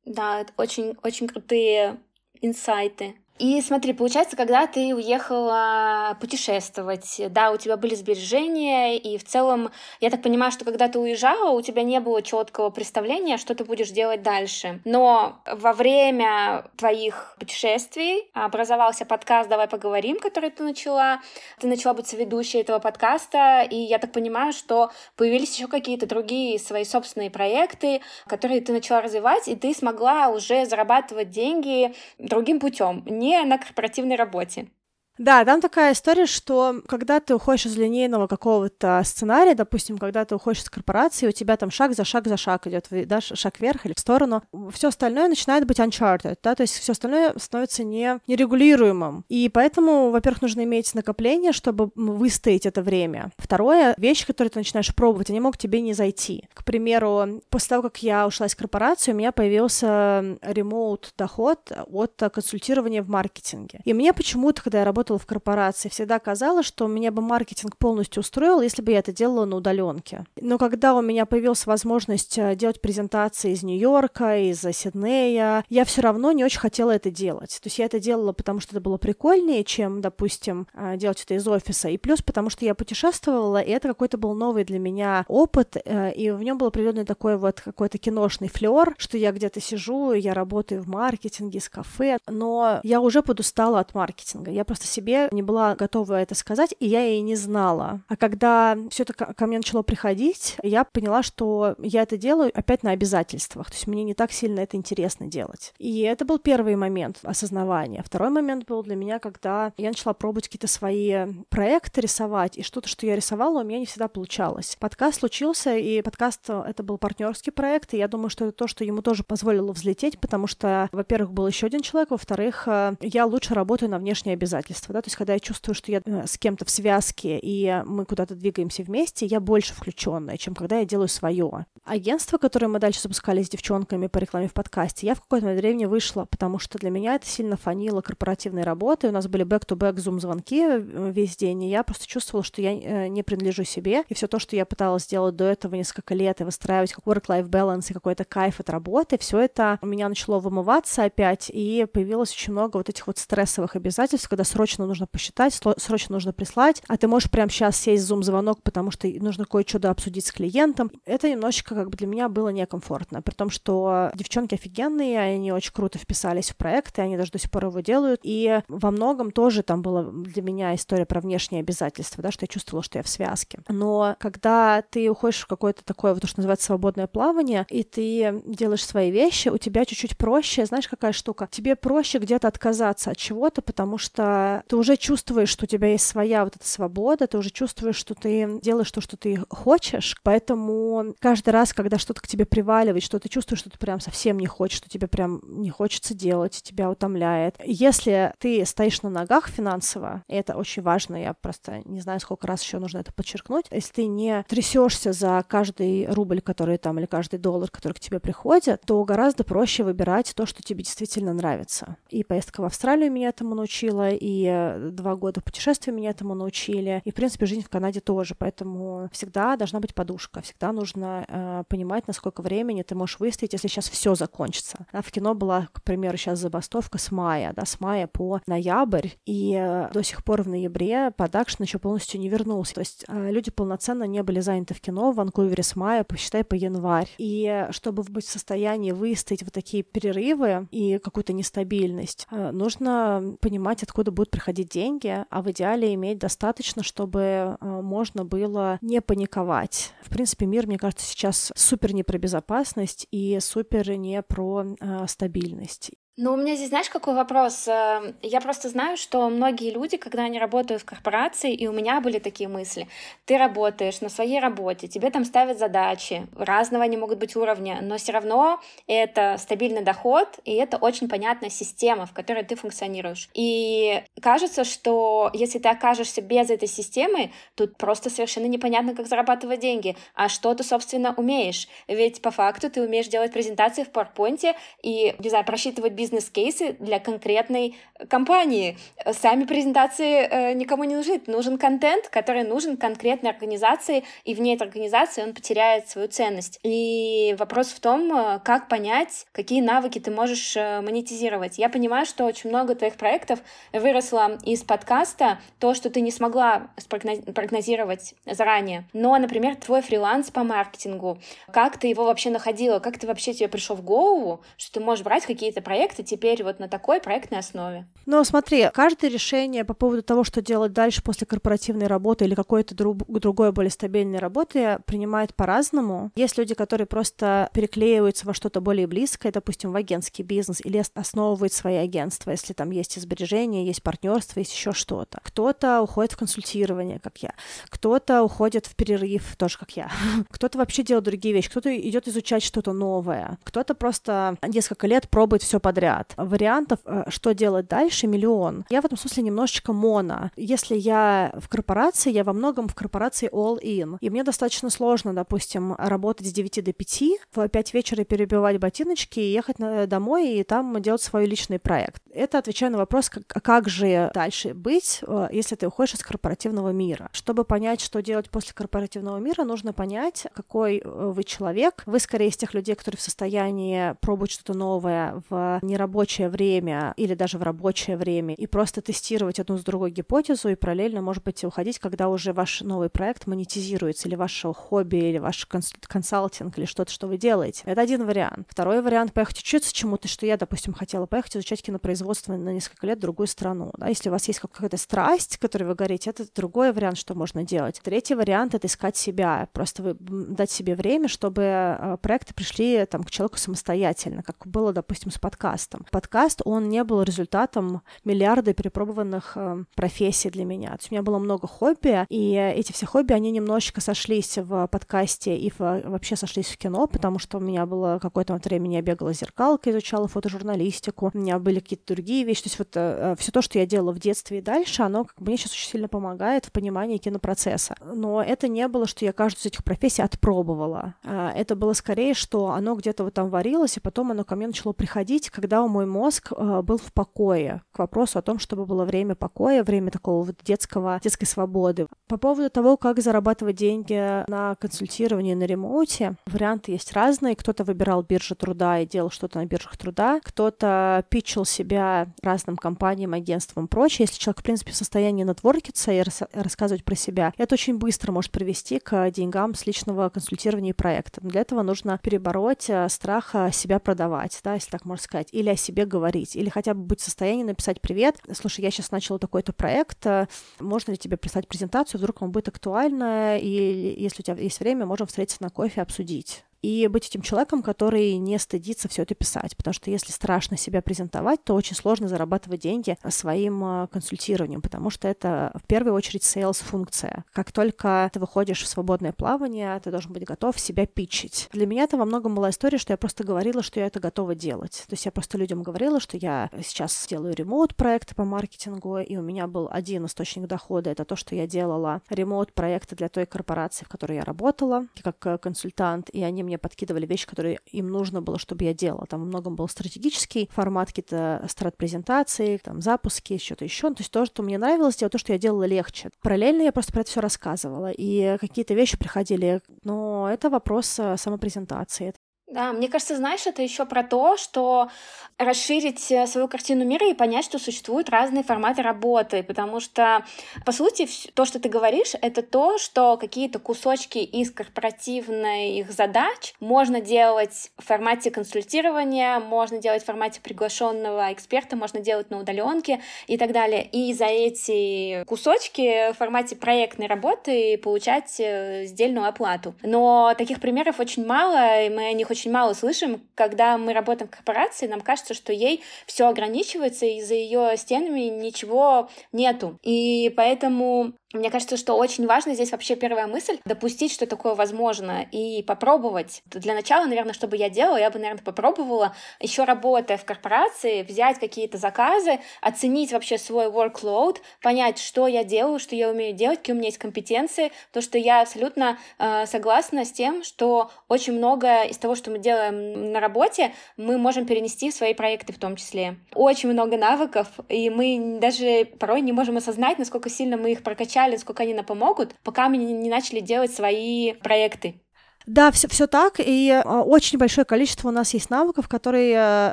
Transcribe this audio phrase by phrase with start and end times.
[0.05, 1.97] Да, это очень, очень крутые
[2.41, 3.15] инсайты.
[3.39, 9.69] И смотри, получается, когда ты уехала путешествовать, да, у тебя были сбережения, и в целом,
[9.99, 13.63] я так понимаю, что когда ты уезжала, у тебя не было четкого представления, что ты
[13.63, 14.81] будешь делать дальше.
[14.85, 21.21] Но во время твоих путешествий образовался подкаст «Давай поговорим», который ты начала.
[21.59, 26.57] Ты начала быть ведущей этого подкаста, и я так понимаю, что появились еще какие-то другие
[26.57, 33.03] свои собственные проекты, которые ты начала развивать, и ты смогла уже зарабатывать деньги другим путем,
[33.05, 34.69] не не на корпоративной работе.
[35.17, 40.35] Да, там такая история, что когда ты уходишь из линейного какого-то сценария, допустим, когда ты
[40.35, 43.85] уходишь из корпорации, у тебя там шаг за шаг за шаг идет, да, шаг вверх
[43.85, 48.19] или в сторону, все остальное начинает быть uncharted, да, то есть все остальное становится не,
[48.27, 49.25] нерегулируемым.
[49.29, 53.31] И поэтому, во-первых, нужно иметь накопление, чтобы выстоять это время.
[53.37, 56.47] Второе, вещи, которые ты начинаешь пробовать, они могут тебе не зайти.
[56.53, 62.21] К примеру, после того, как я ушла из корпорации, у меня появился ремоут доход от
[62.33, 63.79] консультирования в маркетинге.
[63.83, 67.77] И мне почему-то, когда я работала работала в корпорации, всегда казалось, что меня бы маркетинг
[67.77, 70.25] полностью устроил, если бы я это делала на удаленке.
[70.41, 76.01] Но когда у меня появилась возможность э, делать презентации из Нью-Йорка, из Сиднея, я все
[76.01, 77.59] равно не очень хотела это делать.
[77.61, 81.35] То есть я это делала, потому что это было прикольнее, чем, допустим, э, делать это
[81.35, 81.89] из офиса.
[81.89, 86.11] И плюс потому что я путешествовала, и это какой-то был новый для меня опыт, э,
[86.13, 90.33] и в нем был определенный такой вот какой-то киношный флер, что я где-то сижу, я
[90.33, 94.51] работаю в маркетинге, с кафе, но я уже подустала от маркетинга.
[94.51, 98.01] Я просто себе не была готова это сказать, и я ей не знала.
[98.07, 102.83] А когда все это ко мне начало приходить, я поняла, что я это делаю опять
[102.83, 103.67] на обязательствах.
[103.67, 105.73] То есть мне не так сильно это интересно делать.
[105.77, 108.03] И это был первый момент осознавания.
[108.03, 112.87] Второй момент был для меня, когда я начала пробовать какие-то свои проекты рисовать, и что-то,
[112.87, 114.77] что я рисовала, у меня не всегда получалось.
[114.79, 118.83] Подкаст случился, и подкаст— это был партнерский проект, и я думаю, что это то, что
[118.83, 123.53] ему тоже позволило взлететь, потому что, во-первых, был еще один человек, во-вторых, э, я лучше
[123.53, 126.37] работаю на внешние обязательства партнерство, да, то есть когда я чувствую, что я э, с
[126.37, 131.07] кем-то в связке, и мы куда-то двигаемся вместе, я больше включенная, чем когда я делаю
[131.07, 131.65] свое.
[131.83, 135.85] Агентство, которое мы дальше запускали с девчонками по рекламе в подкасте, я в какое-то времени
[135.85, 139.07] вышла, потому что для меня это сильно фанило корпоративной работы.
[139.07, 143.07] У нас были back-to-back зум-звонки э, весь день, и я просто чувствовала, что я э,
[143.07, 146.43] не принадлежу себе, и все то, что я пыталась сделать до этого несколько лет, и
[146.43, 151.03] выстраивать как work-life balance и какой-то кайф от работы, все это у меня начало вымываться
[151.03, 155.59] опять, и появилось очень много вот этих вот стрессовых обязательств, когда срочно срочно нужно посчитать,
[155.77, 159.89] срочно нужно прислать, а ты можешь прямо сейчас сесть в зум-звонок, потому что нужно кое-что
[159.89, 160.91] обсудить с клиентом.
[161.05, 165.73] Это немножечко как бы для меня было некомфортно, при том, что девчонки офигенные, они очень
[165.73, 169.31] круто вписались в проект, и они даже до сих пор его делают, и во многом
[169.31, 173.03] тоже там была для меня история про внешние обязательства, да, что я чувствовала, что я
[173.03, 173.59] в связке.
[173.69, 178.41] Но когда ты уходишь в какое-то такое, вот то, что называется свободное плавание, и ты
[178.45, 181.47] делаешь свои вещи, у тебя чуть-чуть проще, знаешь, какая штука?
[181.51, 186.05] Тебе проще где-то отказаться от чего-то, потому что ты уже чувствуешь, что у тебя есть
[186.05, 191.15] своя вот эта свобода, ты уже чувствуешь, что ты делаешь то, что ты хочешь, поэтому
[191.19, 194.47] каждый раз, когда что-то к тебе приваливает, что ты чувствуешь, что ты прям совсем не
[194.47, 197.55] хочешь, что тебе прям не хочется делать, тебя утомляет.
[197.63, 202.47] Если ты стоишь на ногах финансово, и это очень важно, я просто не знаю, сколько
[202.47, 207.05] раз еще нужно это подчеркнуть, если ты не трясешься за каждый рубль, который там, или
[207.05, 211.97] каждый доллар, который к тебе приходит, то гораздо проще выбирать то, что тебе действительно нравится.
[212.09, 217.01] И поездка в Австралию меня этому научила, и э, два года путешествия меня этому научили,
[217.05, 221.63] и, в принципе, жизнь в Канаде тоже, поэтому всегда должна быть подушка, всегда нужно э,
[221.67, 224.85] понимать, на сколько времени ты можешь выстоять, если сейчас все закончится.
[224.91, 229.09] Да, в кино была, к примеру, сейчас забастовка с мая, да, с мая по ноябрь,
[229.25, 232.75] и э, до сих пор в ноябре продакшн еще полностью не вернулся.
[232.75, 236.43] То есть э, люди полноценно не были заняты в кино в Ванкувере с мая, посчитай,
[236.43, 237.09] по январь.
[237.17, 243.83] И чтобы быть в состоянии выстоять вот такие перерывы и какую-то нестабильность, э, нужно понимать,
[243.83, 249.93] откуда будут приходить деньги, а в идеале иметь достаточно, чтобы э, можно было не паниковать.
[250.03, 255.07] В принципе, мир, мне кажется, сейчас супер не про безопасность и супер не про э,
[255.07, 255.89] стабильность.
[256.19, 257.67] Ну, у меня здесь, знаешь, какой вопрос?
[257.67, 262.01] Э, я просто знаю, что многие люди, когда они работают в корпорации, и у меня
[262.01, 262.87] были такие мысли,
[263.25, 267.97] ты работаешь на своей работе, тебе там ставят задачи, разного они могут быть уровня, но
[267.97, 273.29] все равно это стабильный доход, и это очень понятная система, в которой ты функционируешь.
[273.35, 279.59] И кажется, что если ты окажешься без этой системы, тут просто совершенно непонятно, как зарабатывать
[279.59, 279.95] деньги.
[280.15, 281.67] А что ты, собственно, умеешь?
[281.87, 286.77] Ведь по факту ты умеешь делать презентации в PowerPoint и, не знаю, просчитывать бизнес бизнес-кейсы
[286.79, 287.75] для конкретной
[288.09, 288.77] компании.
[289.11, 291.21] Сами презентации э, никому не нужны.
[291.27, 296.59] Нужен контент, который нужен конкретной организации, и вне этой организации он потеряет свою ценность.
[296.63, 301.57] И вопрос в том, э, как понять, какие навыки ты можешь э, монетизировать.
[301.57, 303.39] Я понимаю, что очень много твоих проектов
[303.73, 308.85] выросло из подкаста, то, что ты не смогла прогнозировать заранее.
[308.93, 311.19] Но, например, твой фриланс по маркетингу,
[311.51, 315.03] как ты его вообще находила, как ты вообще тебе пришел в голову, что ты можешь
[315.03, 317.85] брать какие-то проекты, проекты теперь вот на такой проектной основе?
[318.05, 322.75] Ну, смотри, каждое решение по поводу того, что делать дальше после корпоративной работы или какой-то
[322.75, 326.11] друг, другой более стабильной работы, принимает по-разному.
[326.15, 331.53] Есть люди, которые просто переклеиваются во что-то более близкое, допустим, в агентский бизнес, или основывают
[331.53, 335.19] свои агентства, если там есть сбережения, есть партнерство, есть еще что-то.
[335.23, 337.33] Кто-то уходит в консультирование, как я.
[337.69, 339.89] Кто-то уходит в перерыв, тоже как я.
[340.29, 341.49] Кто-то вообще делает другие вещи.
[341.49, 343.37] Кто-то идет изучать что-то новое.
[343.43, 346.13] Кто-то просто несколько лет пробует все подряд подряд.
[346.17, 348.65] Вариантов, э, что делать дальше, миллион.
[348.69, 350.31] Я в этом смысле немножечко моно.
[350.35, 353.97] Если я в корпорации, я во многом в корпорации all-in.
[354.01, 359.19] И мне достаточно сложно, допустим, работать с 9 до 5, в 5 вечера перебивать ботиночки
[359.19, 362.01] и ехать на, домой и там делать свой личный проект.
[362.11, 366.71] Это отвечая на вопрос, как, как же дальше быть, э, если ты уходишь из корпоративного
[366.71, 367.09] мира.
[367.13, 371.83] Чтобы понять, что делать после корпоративного мира, нужно понять, какой э, вы человек.
[371.85, 376.93] Вы скорее из тех людей, которые в состоянии пробовать что-то новое в не нерабочее время
[376.97, 381.23] или даже в рабочее время и просто тестировать одну с другой гипотезу и параллельно, может
[381.23, 386.65] быть, уходить, когда уже ваш новый проект монетизируется или ваше хобби, или ваш консалтинг, или
[386.65, 387.61] что-то, что вы делаете.
[387.65, 388.47] Это один вариант.
[388.49, 392.97] Второй вариант— поехать учиться чему-то, что я, допустим, хотела поехать изучать кинопроизводство на несколько лет
[392.97, 393.71] в другую страну.
[393.77, 393.87] Да?
[393.87, 397.79] Если у вас есть какая-то страсть, которой вы горите, это другой вариант, что можно делать.
[397.83, 403.03] Третий вариант— это искать себя, просто вы, дать себе время, чтобы э, проекты пришли там,
[403.03, 405.85] к человеку самостоятельно, как было, допустим, с подкастом подкастом.
[405.91, 410.69] Подкаст, он не был результатом миллиарда перепробованных э, профессий для меня.
[410.71, 414.67] То есть у меня было много хобби, и эти все хобби, они немножечко сошлись в
[414.67, 418.81] подкасте и в, вообще сошлись в кино, потому что у меня было какое-то время, я
[418.81, 422.43] бегала зеркалкой, изучала фотожурналистику, у меня были какие-то другие вещи.
[422.43, 425.17] То есть вот э, все то, что я делала в детстве и дальше, оно как
[425.19, 427.75] бы мне сейчас очень сильно помогает в понимании кинопроцесса.
[427.81, 430.95] Но это не было, что я каждую из этих профессий отпробовала.
[431.03, 434.47] Э, это было скорее, что оно где-то вот там варилось, и потом оно ко мне
[434.47, 438.65] начало приходить, когда когда мой мозг э, был в покое, к вопросу о том, чтобы
[438.65, 441.87] было время покоя, время такого вот детского, детской свободы.
[442.09, 447.37] По поводу того, как зарабатывать деньги на консультировании на ремоуте, варианты есть разные.
[447.37, 453.13] Кто-то выбирал биржу труда и делал что-то на биржах труда, кто-то питчил себя разным компаниям,
[453.13, 454.05] агентствам и прочее.
[454.09, 458.11] Если человек, в принципе, в состоянии нетворкиться и рас- рассказывать про себя, это очень быстро
[458.11, 461.21] может привести к деньгам с личного консультирования и проекта.
[461.23, 465.49] Но для этого нужно перебороть э, страх себя продавать, да, если так можно сказать, или
[465.49, 469.19] о себе говорить, или хотя бы быть в состоянии написать «Привет, слушай, я сейчас начала
[469.19, 470.27] такой-то проект, э,
[470.59, 474.87] можно ли тебе прислать презентацию, вдруг он будет актуально, и если у тебя есть время,
[474.87, 476.43] можем встретиться на кофе, обсудить».
[476.61, 480.81] И быть этим человеком, который не стыдится все это писать, потому что если страшно себя
[480.81, 486.23] презентовать, то очень сложно зарабатывать деньги своим а, консультированием, потому что это в первую очередь
[486.23, 487.25] sales функция.
[487.33, 491.49] Как только ты выходишь в свободное плавание, ты должен быть готов себя питчить.
[491.51, 494.35] Для меня это во многом была история, что я просто говорила, что я это готова
[494.35, 494.83] делать.
[494.87, 499.15] То есть я просто людям говорила, что я сейчас делаю ремонт проекты по маркетингу, и
[499.17, 503.25] у меня был один источник дохода, это то, что я делала ремонт проекты для той
[503.25, 507.87] корпорации, в которой я работала, как э, консультант, и они мне подкидывали вещи, которые им
[507.87, 509.05] нужно было, чтобы я делала.
[509.05, 513.89] Там во многом был стратегический формат, какие-то страт-презентации, там запуски, что-то еще.
[513.89, 516.09] То есть то, что мне нравилось делать, то, что я делала легче.
[516.21, 521.17] Параллельно я просто про это все рассказывала, и какие-то вещи приходили, но это вопрос э,
[521.17, 522.13] самопрезентации.
[522.47, 524.89] Да, мне кажется, знаешь, это еще про то, что
[525.37, 530.25] расширить э, свою картину мира и понять, что существуют разные форматы работы, потому что,
[530.65, 537.01] по сути, то, что ты говоришь, это то, что какие-то кусочки из корпоративных задач можно
[537.01, 543.37] делать в формате консультирования, можно делать в формате приглашенного эксперта, можно делать на удаленке и
[543.37, 543.83] так далее.
[543.83, 549.75] И за эти кусочки в формате проектной работы получать э, сдельную оплату.
[549.83, 553.93] Но таких примеров очень мало, и мы о них очень очень мало слышим, когда мы
[553.93, 559.79] работаем в корпорации, нам кажется, что ей все ограничивается, и за ее стенами ничего нету.
[559.81, 565.27] И поэтому мне кажется, что очень важно здесь вообще первая мысль— допустить, что такое возможно,
[565.29, 566.41] и попробовать.
[566.45, 571.03] Для начала, наверное, что бы я делала, я бы, наверное, попробовала, еще работая в корпорации,
[571.03, 576.59] взять какие-то заказы, оценить вообще свой workload, понять, что я делаю, что я умею делать,
[576.59, 581.33] какие у меня есть компетенции, то, что я абсолютно э, согласна с тем, что очень
[581.33, 585.59] много из того, что мы делаем на работе, мы можем перенести в свои проекты в
[585.59, 586.15] том числе.
[586.33, 591.16] Очень много навыков, и мы даже порой не можем осознать, насколько сильно мы их прокачали
[591.17, 595.01] обещали, сколько они нам помогут, пока мы не начали делать свои проекты.
[595.47, 599.71] Да, все, все так, и э, очень большое количество у нас есть навыков, которые э,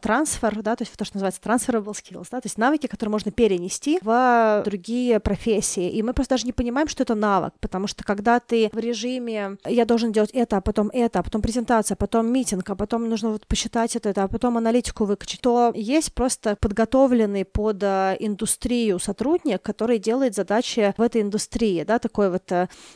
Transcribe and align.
трансфер, 0.02 0.62
да, 0.62 0.76
то 0.76 0.82
есть 0.82 0.96
то, 0.96 1.04
что 1.04 1.16
называется 1.16 1.40
transferable 1.42 1.94
skills, 1.94 2.28
да, 2.30 2.40
то 2.40 2.46
есть 2.46 2.58
навыки, 2.58 2.86
которые 2.86 3.10
можно 3.10 3.32
перенести 3.32 3.98
в 4.00 4.62
другие 4.64 5.18
профессии, 5.18 5.90
и 5.90 6.00
мы 6.04 6.14
просто 6.14 6.34
даже 6.34 6.46
не 6.46 6.52
понимаем, 6.52 6.86
что 6.86 7.02
это 7.02 7.16
навык, 7.16 7.54
потому 7.58 7.88
что 7.88 8.04
когда 8.04 8.38
ты 8.38 8.70
в 8.72 8.78
режиме 8.78 9.56
«я 9.66 9.84
должен 9.84 10.12
делать 10.12 10.30
это, 10.32 10.58
а 10.58 10.60
потом 10.60 10.90
это, 10.92 11.18
а 11.18 11.22
потом 11.24 11.42
презентация, 11.42 11.96
а 11.96 11.98
потом 11.98 12.28
митинг, 12.28 12.70
а 12.70 12.76
потом 12.76 13.08
нужно 13.08 13.30
вот 13.30 13.44
посчитать 13.44 13.96
это, 13.96 14.22
а 14.22 14.28
потом 14.28 14.56
аналитику 14.56 15.06
выкачать», 15.06 15.40
то 15.40 15.72
есть 15.74 16.14
просто 16.14 16.56
подготовленный 16.60 17.44
под 17.44 17.82
э, 17.82 18.16
индустрию 18.20 19.00
сотрудник, 19.00 19.60
который 19.60 19.98
делает 19.98 20.36
задачи 20.36 20.94
в 20.96 21.02
этой 21.02 21.22
индустрии, 21.22 21.82
да, 21.82 21.98
такой 21.98 22.30
вот 22.30 22.48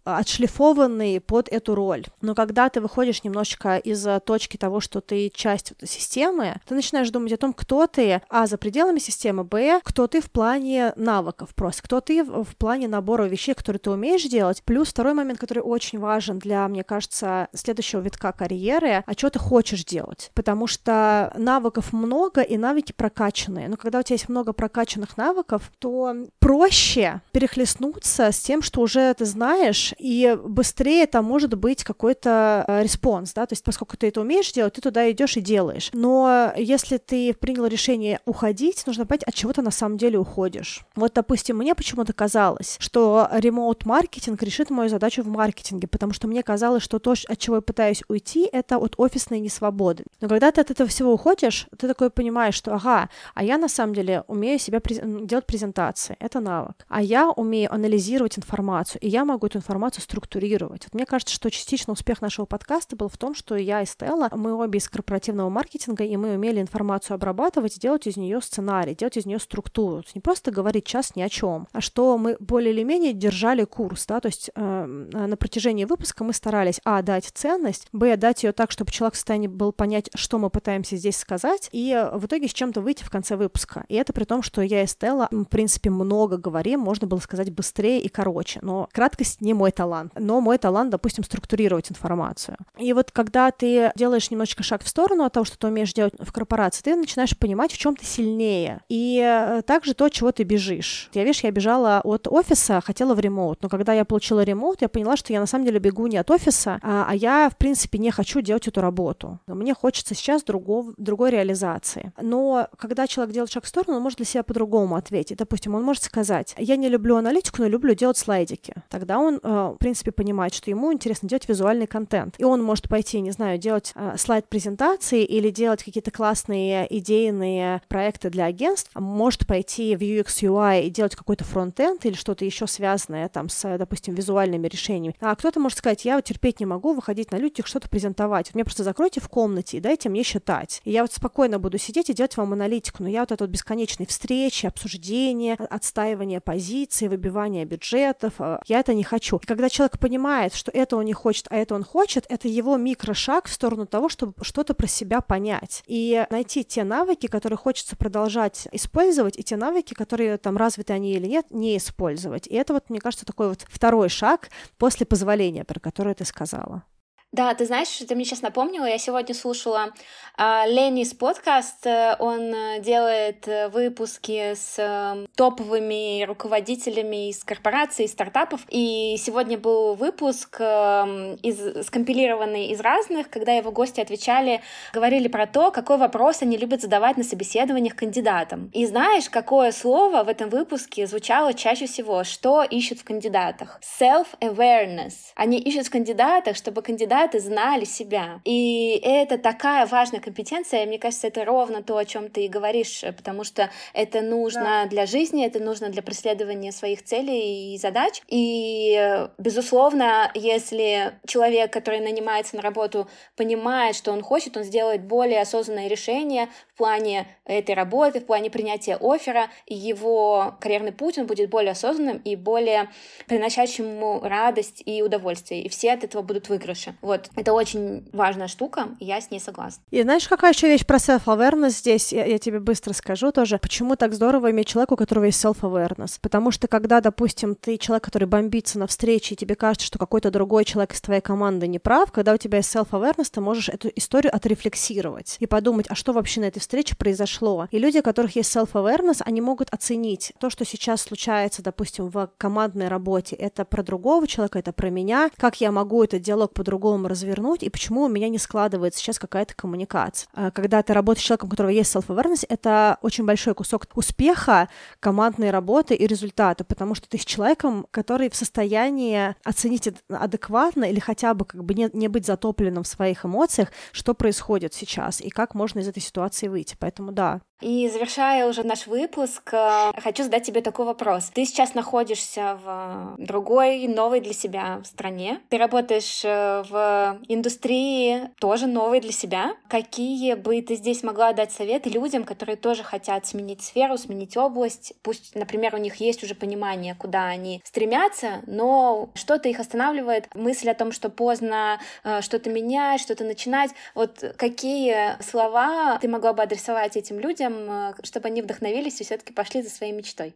отшлифованный 0.05 1.20
под 1.20 1.49
эту 1.49 1.74
роль. 1.74 2.05
Но 2.20 2.37
когда 2.37 2.68
ты 2.69 2.81
выходишь 2.81 3.25
немножечко 3.25 3.77
из 3.77 4.07
точки 4.25 4.57
того, 4.57 4.81
что 4.81 5.01
ты 5.01 5.31
часть 5.31 5.71
вот 5.71 5.89
системы, 5.89 6.57
ты 6.66 6.75
начинаешь 6.75 7.11
думать 7.11 7.33
о 7.33 7.37
том, 7.37 7.53
кто 7.53 7.87
ты, 7.87 8.23
а, 8.29 8.47
за 8.47 8.59
пределами 8.59 8.99
системы, 8.99 9.45
б, 9.45 9.81
кто 9.85 10.07
ты 10.07 10.21
в 10.21 10.31
плане 10.31 10.93
навыков 10.97 11.55
просто, 11.55 11.83
кто 11.83 12.01
ты 12.01 12.25
в 12.25 12.57
плане 12.57 12.89
набора 12.89 13.25
вещей, 13.25 13.55
которые 13.55 13.81
ты 13.81 13.91
умеешь 13.91 14.25
делать. 14.25 14.62
Плюс 14.64 14.89
второй 14.89 15.14
момент, 15.14 15.39
который 15.39 15.62
очень 15.62 15.99
важен 15.99 16.39
для, 16.39 16.66
мне 16.69 16.85
кажется, 16.85 17.49
следующего 17.55 18.01
витка 18.01 18.33
карьеры, 18.33 19.05
а 19.07 19.12
что 19.12 19.31
ты 19.31 19.39
хочешь 19.39 19.85
делать? 19.85 20.31
Потому 20.35 20.66
что 20.66 21.33
навыков 21.37 21.93
много, 21.93 22.43
и 22.43 22.57
навыки 22.57 22.93
прокачанные. 22.93 23.69
Но 23.69 23.77
когда 23.77 24.01
у 24.01 24.03
тебя 24.03 24.14
есть 24.14 24.29
много 24.29 24.53
прокачанных 24.53 25.16
навыков, 25.16 25.71
то 25.79 26.14
проще 26.39 27.21
перехлестнуться 27.33 28.33
с 28.33 28.41
тем, 28.41 28.62
что 28.62 28.81
уже 28.81 29.14
ты 29.14 29.25
знаешь, 29.25 29.95
и 29.99 30.37
быстрее 30.43 31.07
там 31.07 31.25
может 31.25 31.55
быть 31.55 31.85
какой-то 31.85 32.58
Э, 32.67 32.83
response, 32.83 33.33
да, 33.35 33.47
то 33.47 33.53
есть 33.53 33.65
поскольку 33.65 33.97
ты 33.97 34.09
это 34.09 34.21
умеешь 34.21 34.53
делать, 34.53 34.75
ты 34.75 34.81
туда 34.81 35.11
идешь 35.11 35.37
и 35.37 35.41
делаешь. 35.41 35.91
Но 35.93 36.53
если 36.57 36.97
ты 36.97 37.35
принял 37.35 37.67
решение 37.67 38.21
уходить, 38.25 38.87
нужно 38.87 39.07
понять, 39.07 39.25
от 39.25 39.35
чего 39.35 39.53
ты 39.53 39.63
на 39.63 39.71
самом 39.71 39.99
деле 39.99 40.19
уходишь. 40.19 40.85
Вот, 40.95 41.13
допустим, 41.15 41.59
мне 41.59 41.75
почему-то 41.75 42.13
казалось, 42.13 42.77
что 42.81 43.29
ремоут-маркетинг 43.33 44.43
решит 44.43 44.71
мою 44.71 44.89
задачу 44.89 45.23
в 45.23 45.29
маркетинге, 45.29 45.89
потому 45.89 46.13
что 46.13 46.29
мне 46.29 46.43
казалось, 46.43 46.83
что 46.83 46.99
то, 46.99 47.13
от 47.13 47.39
чего 47.39 47.57
я 47.57 47.63
пытаюсь 47.63 48.03
уйти, 48.09 48.49
это 48.51 48.79
от 48.79 48.95
офисной 48.99 49.41
несвободы. 49.41 50.05
Но 50.21 50.29
когда 50.29 50.51
ты 50.51 50.61
от 50.61 50.71
этого 50.71 50.89
всего 50.89 51.13
уходишь, 51.13 51.67
ты 51.77 51.87
такой 51.87 52.11
понимаешь, 52.11 52.55
что, 52.55 52.75
ага, 52.75 53.09
а 53.35 53.45
я 53.45 53.59
на 53.59 53.69
самом 53.69 53.95
деле 53.95 54.25
умею 54.27 54.59
себя 54.59 54.81
през... 54.81 54.99
делать 55.03 55.47
презентации, 55.47 56.17
это 56.19 56.41
навык. 56.41 56.87
А 56.89 57.03
я 57.03 57.31
умею 57.31 57.73
анализировать 57.73 58.39
информацию, 58.39 59.01
и 59.01 59.09
я 59.09 59.25
могу 59.25 59.47
эту 59.47 59.59
информацию 59.59 60.03
структурировать. 60.03 60.85
Вот 60.85 60.95
мне 60.95 61.07
кажется, 61.07 61.35
что 61.35 61.51
частично 61.51 61.93
успех 61.93 62.21
нашего 62.23 62.47
подкаста 62.49 62.96
был 62.96 63.09
в 63.09 63.16
том, 63.16 63.34
что 63.34 63.55
я 63.55 63.82
и 63.82 63.86
Стелла, 63.86 64.28
мы 64.32 64.55
обе 64.55 64.78
из 64.78 64.88
корпоративного 64.88 65.49
маркетинга, 65.49 66.05
и 66.05 66.16
мы 66.16 66.34
умели 66.34 66.61
информацию 66.61 67.14
обрабатывать, 67.14 67.78
делать 67.78 68.07
из 68.07 68.16
нее 68.16 68.40
сценарий, 68.40 68.94
делать 68.94 69.16
из 69.16 69.26
нее 69.26 69.38
структуру. 69.38 70.03
Не 70.14 70.20
просто 70.20 70.51
говорить 70.51 70.84
час 70.84 71.14
ни 71.14 71.22
о 71.22 71.28
чем, 71.28 71.68
а 71.72 71.80
что 71.80 72.16
мы 72.18 72.36
более 72.40 72.72
или 72.72 72.82
менее 72.82 73.12
держали 73.12 73.64
курс, 73.64 74.07
да, 74.07 74.20
то 74.20 74.26
есть 74.26 74.51
э, 74.55 74.84
на 74.84 75.36
протяжении 75.36 75.84
выпуска 75.84 76.24
мы 76.24 76.32
старались, 76.32 76.80
а, 76.84 77.03
дать 77.03 77.26
ценность, 77.26 77.88
б, 77.92 78.16
дать 78.16 78.42
ее 78.42 78.53
так, 78.53 78.70
чтобы 78.70 78.90
человек 78.90 79.14
в 79.14 79.16
состоянии 79.16 79.49
был 79.49 79.72
понять, 79.72 80.11
что 80.14 80.38
мы 80.38 80.51
пытаемся 80.51 80.96
здесь 80.96 81.16
сказать, 81.16 81.68
и 81.72 82.09
в 82.14 82.26
итоге 82.26 82.49
с 82.49 82.53
чем-то 82.53 82.80
выйти 82.80 83.05
в 83.05 83.11
конце 83.11 83.36
выпуска. 83.36 83.84
И 83.88 83.94
это 83.94 84.12
при 84.12 84.24
том, 84.24 84.42
что 84.42 84.62
я 84.62 84.82
и 84.82 84.86
Стелла, 84.86 85.28
в 85.30 85.44
принципе, 85.44 85.90
много 85.90 86.36
говорим, 86.38 86.80
можно 86.80 87.07
было 87.07 87.18
сказать 87.18 87.53
быстрее 87.53 88.01
и 88.01 88.09
короче, 88.09 88.61
но 88.62 88.88
краткость 88.92 89.40
не 89.40 89.55
мой 89.55 89.70
талант. 89.70 90.12
Но 90.18 90.40
мой 90.40 90.59
талант, 90.59 90.90
допустим, 90.90 91.24
структурировать 91.24 91.90
информацию 91.90 92.28
информацию. 92.29 92.57
И 92.79 92.93
вот 92.93 93.11
когда 93.11 93.51
ты 93.51 93.91
делаешь 93.97 94.31
немножечко 94.31 94.62
шаг 94.62 94.83
в 94.85 94.89
сторону 94.89 95.24
от 95.24 95.33
того, 95.33 95.45
что 95.45 95.59
ты 95.59 95.66
умеешь 95.66 95.93
делать 95.93 96.14
в 96.18 96.33
корпорации, 96.33 96.83
ты 96.83 96.97
начинаешь 96.97 97.37
понимать, 97.37 97.72
в 97.72 97.79
чем 97.79 97.97
ты 97.97 98.05
сильнее. 98.05 98.81
И 98.89 99.20
э, 99.22 99.62
также 99.62 99.95
то, 99.95 100.09
чего 100.09 100.33
ты 100.33 100.45
бежишь. 100.45 101.11
Я, 101.14 101.24
видишь, 101.24 101.45
я 101.45 101.51
бежала 101.51 102.01
от 102.05 102.29
офиса, 102.29 102.81
хотела 102.81 103.14
в 103.14 103.20
ремоут, 103.20 103.62
но 103.62 103.68
когда 103.68 103.93
я 103.93 104.05
получила 104.05 104.43
ремоут, 104.43 104.83
я 104.83 104.89
поняла, 104.89 105.16
что 105.16 105.33
я 105.33 105.41
на 105.41 105.47
самом 105.47 105.66
деле 105.66 105.79
бегу 105.79 106.07
не 106.07 106.16
от 106.16 106.31
офиса, 106.31 106.79
а, 106.83 107.07
а 107.09 107.14
я, 107.14 107.51
в 107.51 107.57
принципе, 107.57 107.99
не 107.99 108.11
хочу 108.11 108.41
делать 108.41 108.68
эту 108.68 108.81
работу. 108.81 109.39
Мне 109.47 109.74
хочется 109.74 110.14
сейчас 110.14 110.43
другого, 110.43 110.95
другой 110.97 111.31
реализации. 111.31 112.12
Но 112.20 112.68
когда 112.79 113.07
человек 113.07 113.35
делает 113.35 113.53
шаг 113.53 113.64
в 113.64 113.68
сторону, 113.68 113.97
он 113.97 114.03
может 114.03 114.18
для 114.18 114.26
себя 114.26 114.43
по-другому 114.43 114.97
ответить. 114.97 115.39
Допустим, 115.39 115.74
он 115.74 115.83
может 115.83 116.03
сказать, 116.03 116.55
я 116.59 116.76
не 116.76 116.89
люблю 116.89 117.16
аналитику, 117.16 117.62
но 117.62 117.68
люблю 117.68 117.95
делать 117.95 118.16
слайдики. 118.16 118.74
Тогда 118.89 119.18
он, 119.18 119.41
э, 119.43 119.72
в 119.74 119.76
принципе, 119.79 120.12
понимает, 120.12 120.55
что 120.55 120.70
ему 120.70 120.93
интересно 120.93 121.29
делать 121.29 121.49
визуальный 121.49 121.87
контент 121.87 122.18
контент. 122.19 122.35
И 122.39 122.45
он 122.45 122.62
может 122.62 122.89
пойти, 122.89 123.21
не 123.21 123.31
знаю, 123.31 123.59
делать 123.59 123.93
э, 123.95 124.14
слайд-презентации 124.16 125.25
или 125.25 125.51
делать 125.51 125.83
какие-то 125.83 126.11
классные 126.11 126.87
идейные 126.99 127.83
проекты 127.89 128.31
для 128.31 128.47
агентств, 128.47 128.91
может 128.95 129.47
пойти 129.47 129.97
в 129.97 130.01
UX 130.01 130.27
UI 130.43 130.85
и 130.85 130.91
делать 130.91 131.16
какой-то 131.16 131.45
фронтенд 131.45 132.05
или 132.05 132.14
что-то 132.14 132.45
еще 132.45 132.66
связанное 132.66 133.29
там 133.29 133.49
с, 133.49 133.79
допустим, 133.79 134.14
визуальными 134.14 134.69
решениями. 134.69 135.16
А 135.21 135.35
кто-то 135.35 135.61
может 135.61 135.79
сказать, 135.79 136.05
я 136.05 136.16
вот 136.16 136.25
терпеть 136.25 136.61
не 136.61 136.66
могу 136.66 136.93
выходить 136.93 137.31
на 137.31 137.37
людях, 137.37 137.66
что-то 137.66 137.89
презентовать. 137.89 138.49
Вот 138.49 138.55
меня 138.55 138.64
просто 138.64 138.85
закройте 138.85 139.21
в 139.21 139.29
комнате 139.29 139.77
и 139.77 139.81
дайте 139.81 140.09
мне 140.09 140.23
считать. 140.23 140.81
И 140.85 140.91
я 140.91 141.03
вот 141.03 141.12
спокойно 141.12 141.59
буду 141.59 141.79
сидеть 141.79 142.11
и 142.11 142.14
делать 142.14 142.37
вам 142.37 142.53
аналитику. 142.53 143.03
Но 143.03 143.09
я 143.09 143.21
вот 143.21 143.33
это 143.33 143.45
вот 143.45 143.51
бесконечные 143.51 144.07
встречи, 144.07 144.66
обсуждения, 144.66 145.55
отстаивание 145.55 146.41
позиций, 146.41 147.09
выбивание 147.09 147.64
бюджетов, 147.64 148.35
э, 148.39 148.59
я 148.66 148.81
это 148.81 148.95
не 148.95 149.05
хочу. 149.05 149.39
И 149.43 149.47
когда 149.47 149.69
человек 149.69 149.99
понимает, 149.99 150.55
что 150.55 150.71
это 150.73 150.97
он 150.97 151.05
не 151.05 151.12
хочет, 151.12 151.47
а 151.51 151.57
это 151.57 151.75
он 151.75 151.85
хочет, 151.85 152.08
хочет, 152.09 152.25
это 152.31 152.49
его 152.49 152.79
микрошаг 152.79 153.49
в 153.49 153.53
сторону 153.53 153.87
того, 153.87 154.09
чтобы 154.09 154.33
что-то 154.41 154.73
про 154.73 154.87
себя 154.87 155.21
понять. 155.21 155.83
И 155.87 156.27
найти 156.31 156.65
те 156.65 156.83
навыки, 156.83 157.27
которые 157.27 157.59
хочется 157.59 157.97
продолжать 157.97 158.67
использовать, 158.73 159.39
и 159.39 159.43
те 159.43 159.57
навыки, 159.57 159.93
которые 159.93 160.39
там 160.39 160.57
развиты 160.57 160.95
они 160.95 161.13
или 161.13 161.27
нет, 161.27 161.47
не 161.51 161.77
использовать. 161.77 162.47
И 162.47 162.55
это 162.55 162.73
вот, 162.73 162.89
мне 162.89 162.99
кажется, 162.99 163.27
такой 163.27 163.51
вот 163.51 163.67
второй 163.69 164.09
шаг 164.09 164.49
после 164.79 165.05
позволения, 165.05 165.65
про 165.65 165.81
который 165.81 166.15
ты 166.15 166.25
сказала. 166.25 166.83
Да, 167.31 167.53
ты 167.53 167.66
знаешь, 167.66 167.89
ты 167.89 168.14
мне 168.14 168.24
сейчас 168.24 168.41
напомнила, 168.41 168.87
я 168.87 168.97
сегодня 168.97 169.35
слушала 169.35 169.93
а, 170.39 170.64
Ленис 170.66 171.12
подкаст, 171.12 171.87
э, 171.87 172.16
он 172.18 172.55
э, 172.55 172.81
делает 172.81 173.47
э, 173.47 173.68
выпуски 173.68 174.55
с 174.55 175.26
топовыми 175.37 176.24
руководителями 176.24 177.29
из 177.29 177.45
корпораций, 177.45 178.07
из 178.07 178.12
стартапов, 178.12 178.62
и 178.70 179.16
сегодня 179.18 179.59
был 179.59 179.95
выпуск 179.95 180.59
из, 180.59 181.87
скомпилированный 181.87 182.68
из 182.68 182.81
разных, 182.81 183.29
когда 183.29 183.53
его 183.53 183.72
гости 183.72 184.01
отвечали, 184.01 184.62
говорили 184.95 185.29
про 185.29 185.47
то, 185.47 185.70
какой 185.70 185.99
вопрос 185.99 186.41
они 186.41 186.57
любят 186.57 186.81
задавать 186.81 187.18
на 187.18 187.24
собеседованиях 187.24 187.95
кандидатам. 187.95 188.70
И 188.72 188.87
знаешь, 188.87 189.29
какое 189.29 189.72
слово 189.72 190.22
в 190.22 190.29
этом 190.29 190.49
выпуске 190.49 191.07
звучало 191.07 191.53
чаще 191.53 191.87
всего, 191.87 192.24
что 192.24 192.62
ищут 192.62 193.01
в 193.01 193.05
кандидатах? 193.05 193.81
Self-awareness. 194.01 195.12
Они 195.35 195.59
ищут 195.59 195.89
в 195.89 195.91
кандидатах, 195.91 196.57
чтобы 196.57 196.81
кандидат 196.81 197.18
кандидаты 197.19 197.41
знали 197.41 197.85
себя. 197.85 198.41
И 198.45 199.01
это 199.03 199.39
такая 199.39 199.87
важная 199.87 200.21
компетенция, 200.21 200.87
мне 200.87 200.99
кажется, 200.99 201.27
это 201.27 201.45
ровно 201.45 201.83
то, 201.83 201.97
о 201.97 202.05
чем 202.05 202.29
ты 202.29 202.45
и 202.45 202.49
говоришь, 202.49 203.03
потому 203.16 203.45
что 203.45 203.71
это 203.93 204.21
нужно 204.21 204.83
да. 204.83 204.87
для 204.87 205.07
жизни, 205.07 205.45
это 205.45 205.61
нужно 205.61 205.89
для 205.89 206.03
преследования 206.03 206.73
своих 206.73 207.05
целей 207.05 207.75
и 207.75 207.79
задач. 207.79 208.23
И, 208.29 209.29
безусловно, 209.39 210.31
если 210.35 211.14
человек, 211.27 211.73
который 211.73 212.01
нанимается 212.01 212.57
на 212.57 212.62
работу, 212.62 213.09
понимает, 213.37 213.97
что 213.97 214.12
он 214.12 214.23
хочет, 214.23 214.57
он 214.57 214.64
сделает 214.64 215.03
более 215.03 215.41
осознанное 215.41 215.89
решение 215.89 216.49
в 216.75 216.79
плане 216.79 217.27
этой 217.45 217.75
работы, 217.75 218.21
в 218.21 218.27
плане 218.27 218.51
принятия 218.51 218.97
оффера, 219.01 219.49
и 219.66 219.75
его 219.75 220.55
карьерный 220.61 220.93
путь, 220.93 221.19
он 221.19 221.27
будет 221.27 221.51
более 221.51 221.73
осознанным 221.73 222.19
и 222.19 222.37
более 222.37 222.89
приносящим 223.27 223.97
ему 223.97 224.21
радость 224.21 224.83
и 224.87 225.03
удовольствие. 225.03 225.62
И 225.62 225.69
все 225.69 225.93
от 225.93 226.05
этого 226.05 226.23
будут 226.23 226.49
выигрыши. 226.49 226.95
Вот, 227.09 227.31
это 227.37 227.55
очень 227.55 228.07
важная 228.13 228.49
штука, 228.49 228.89
и 229.01 229.07
я 229.07 229.23
с 229.23 229.31
ней 229.31 229.41
согласна. 229.41 229.83
И 229.91 230.03
знаешь, 230.03 230.29
какая 230.29 230.53
еще 230.53 230.69
вещь 230.69 230.85
про 230.85 230.99
self-awareness 230.99 231.71
здесь? 231.71 232.13
Я, 232.13 232.27
я 232.27 232.39
тебе 232.39 232.61
быстро 232.61 232.93
скажу 232.93 233.33
тоже. 233.33 233.57
Почему 233.57 233.97
так 233.97 234.13
здорово 234.13 234.51
иметь 234.51 234.67
человека, 234.67 234.93
у 234.93 234.97
которого 234.97 235.25
есть 235.25 235.43
self-awareness? 235.43 236.19
Потому 236.21 236.51
что 236.51 236.69
когда, 236.69 237.01
допустим, 237.01 237.55
ты 237.55 237.79
человек, 237.79 238.05
который 238.05 238.29
бомбится 238.29 238.79
на 238.79 238.87
встрече, 238.87 239.35
и 239.35 239.39
тебе 239.39 239.55
кажется, 239.55 239.87
что 239.87 239.99
какой-то 239.99 240.31
другой 240.31 240.67
человек 240.67 240.93
из 240.93 241.01
твоей 241.01 241.23
команды 241.23 241.67
не 241.67 241.79
прав, 241.79 242.13
когда 242.13 242.35
у 242.35 242.37
тебя 242.37 242.59
есть 242.59 242.77
self-awareness, 242.77 243.31
ты 243.33 243.41
можешь 243.41 243.71
эту 243.71 243.91
историю 243.97 244.37
отрефлексировать 244.37 245.37
и 245.39 245.47
подумать, 245.47 245.87
а 245.89 245.95
что 245.95 246.13
вообще 246.13 246.43
на 246.43 246.45
этой 246.45 246.61
встрече 246.61 246.95
произошло. 246.95 247.69
И 247.71 247.79
люди, 247.79 248.01
у 248.01 248.03
которых 248.03 248.37
есть 248.37 248.55
self-awareness, 248.55 249.23
они 249.25 249.41
могут 249.41 249.73
оценить 249.73 250.35
то, 250.39 250.51
что 250.51 250.67
сейчас 250.67 251.01
случается, 251.01 251.63
допустим, 251.63 252.11
в 252.11 252.31
командной 252.37 252.89
работе. 252.89 253.35
Это 253.35 253.65
про 253.65 253.83
другого 253.83 254.27
человека, 254.27 254.59
это 254.59 254.75
про 254.75 254.91
меня. 254.91 255.31
Как 255.39 255.59
я 255.63 255.73
могу 255.73 256.05
этот 256.05 256.21
диалог 256.21 256.53
по-другому 256.53 256.97
по-другому 256.99 257.09
развернуть, 257.09 257.62
и 257.62 257.70
почему 257.70 258.05
у 258.05 258.09
меня 258.09 258.28
не 258.28 258.38
складывается 258.38 259.01
сейчас 259.01 259.18
какая-то 259.18 259.55
коммуникация. 259.55 260.28
А 260.34 260.51
когда 260.51 260.82
ты 260.82 260.92
работаешь 260.92 261.24
с 261.24 261.26
человеком, 261.26 261.49
у 261.49 261.51
которого 261.51 261.70
есть 261.70 261.94
self-awareness, 261.94 262.44
это 262.49 262.99
очень 263.03 263.24
большой 263.24 263.55
кусок 263.55 263.86
успеха 263.94 264.68
командной 265.01 265.51
работы 265.51 265.94
и 265.94 266.07
результата, 266.07 266.64
потому 266.64 266.94
что 266.94 267.09
ты 267.09 267.18
с 267.18 267.24
человеком, 267.24 267.86
который 267.90 268.28
в 268.28 268.34
состоянии 268.34 269.34
оценить 269.44 269.88
адекватно 270.09 270.84
или 270.84 271.01
хотя 271.01 271.34
бы 271.34 271.44
как 271.44 271.64
бы 271.64 271.74
не, 271.74 271.90
не 271.92 272.09
быть 272.09 272.26
затопленным 272.26 272.82
в 272.82 272.88
своих 272.88 273.24
эмоциях, 273.24 273.68
что 273.92 274.14
происходит 274.14 274.74
сейчас 274.74 275.20
и 275.20 275.30
как 275.30 275.55
можно 275.55 275.80
из 275.80 275.88
этой 275.88 276.03
ситуации 276.03 276.49
выйти. 276.49 276.76
Поэтому 276.78 277.12
да, 277.12 277.40
и 277.61 277.89
завершая 277.89 278.47
уже 278.47 278.63
наш 278.63 278.87
выпуск, 278.87 279.51
э, 279.53 279.91
хочу 280.01 280.23
задать 280.23 280.45
тебе 280.45 280.61
такой 280.61 280.87
вопрос. 280.87 281.31
Ты 281.35 281.45
сейчас 281.45 281.75
находишься 281.75 282.59
в 282.65 283.17
другой, 283.19 283.87
новой 283.89 284.21
для 284.21 284.33
себя 284.33 284.81
стране. 284.85 285.41
Ты 285.49 285.59
работаешь 285.59 286.23
э, 286.25 286.63
в 286.69 287.19
индустрии 287.29 288.31
тоже 288.39 288.67
новой 288.67 289.01
для 289.01 289.13
себя. 289.13 289.55
Какие 289.69 290.35
бы 290.35 290.63
ты 290.63 290.77
здесь 290.77 291.03
могла 291.03 291.33
дать 291.33 291.51
советы 291.53 291.91
людям, 291.91 292.25
которые 292.25 292.57
тоже 292.57 292.85
хотят 292.85 293.27
сменить 293.27 293.63
сферу, 293.63 293.99
сменить 293.99 294.37
область? 294.37 294.93
Пусть, 295.03 295.35
например, 295.35 295.75
у 295.75 295.79
них 295.79 295.97
есть 295.97 296.23
уже 296.23 296.35
понимание, 296.35 296.95
куда 296.95 297.27
они 297.27 297.61
стремятся, 297.65 298.43
но 298.47 299.11
что-то 299.15 299.49
их 299.49 299.59
останавливает, 299.59 300.33
мысль 300.35 300.71
о 300.71 300.75
том, 300.75 300.93
что 300.93 301.11
поздно 301.11 301.81
э, 302.05 302.21
что-то 302.21 302.51
менять, 302.51 303.01
что-то 303.01 303.25
начинать. 303.25 303.71
Вот 303.95 304.23
какие 304.37 305.21
слова 305.23 305.99
ты 306.01 306.09
могла 306.09 306.33
бы 306.33 306.43
адресовать 306.43 306.97
этим 306.97 307.19
людям, 307.19 307.47
людям, 307.49 307.70
э, 307.70 307.94
чтобы 308.05 308.28
они 308.28 308.42
вдохновились 308.42 309.01
и 309.01 309.05
все-таки 309.05 309.32
пошли 309.32 309.62
за 309.62 309.70
своей 309.70 309.92
мечтой? 309.92 310.34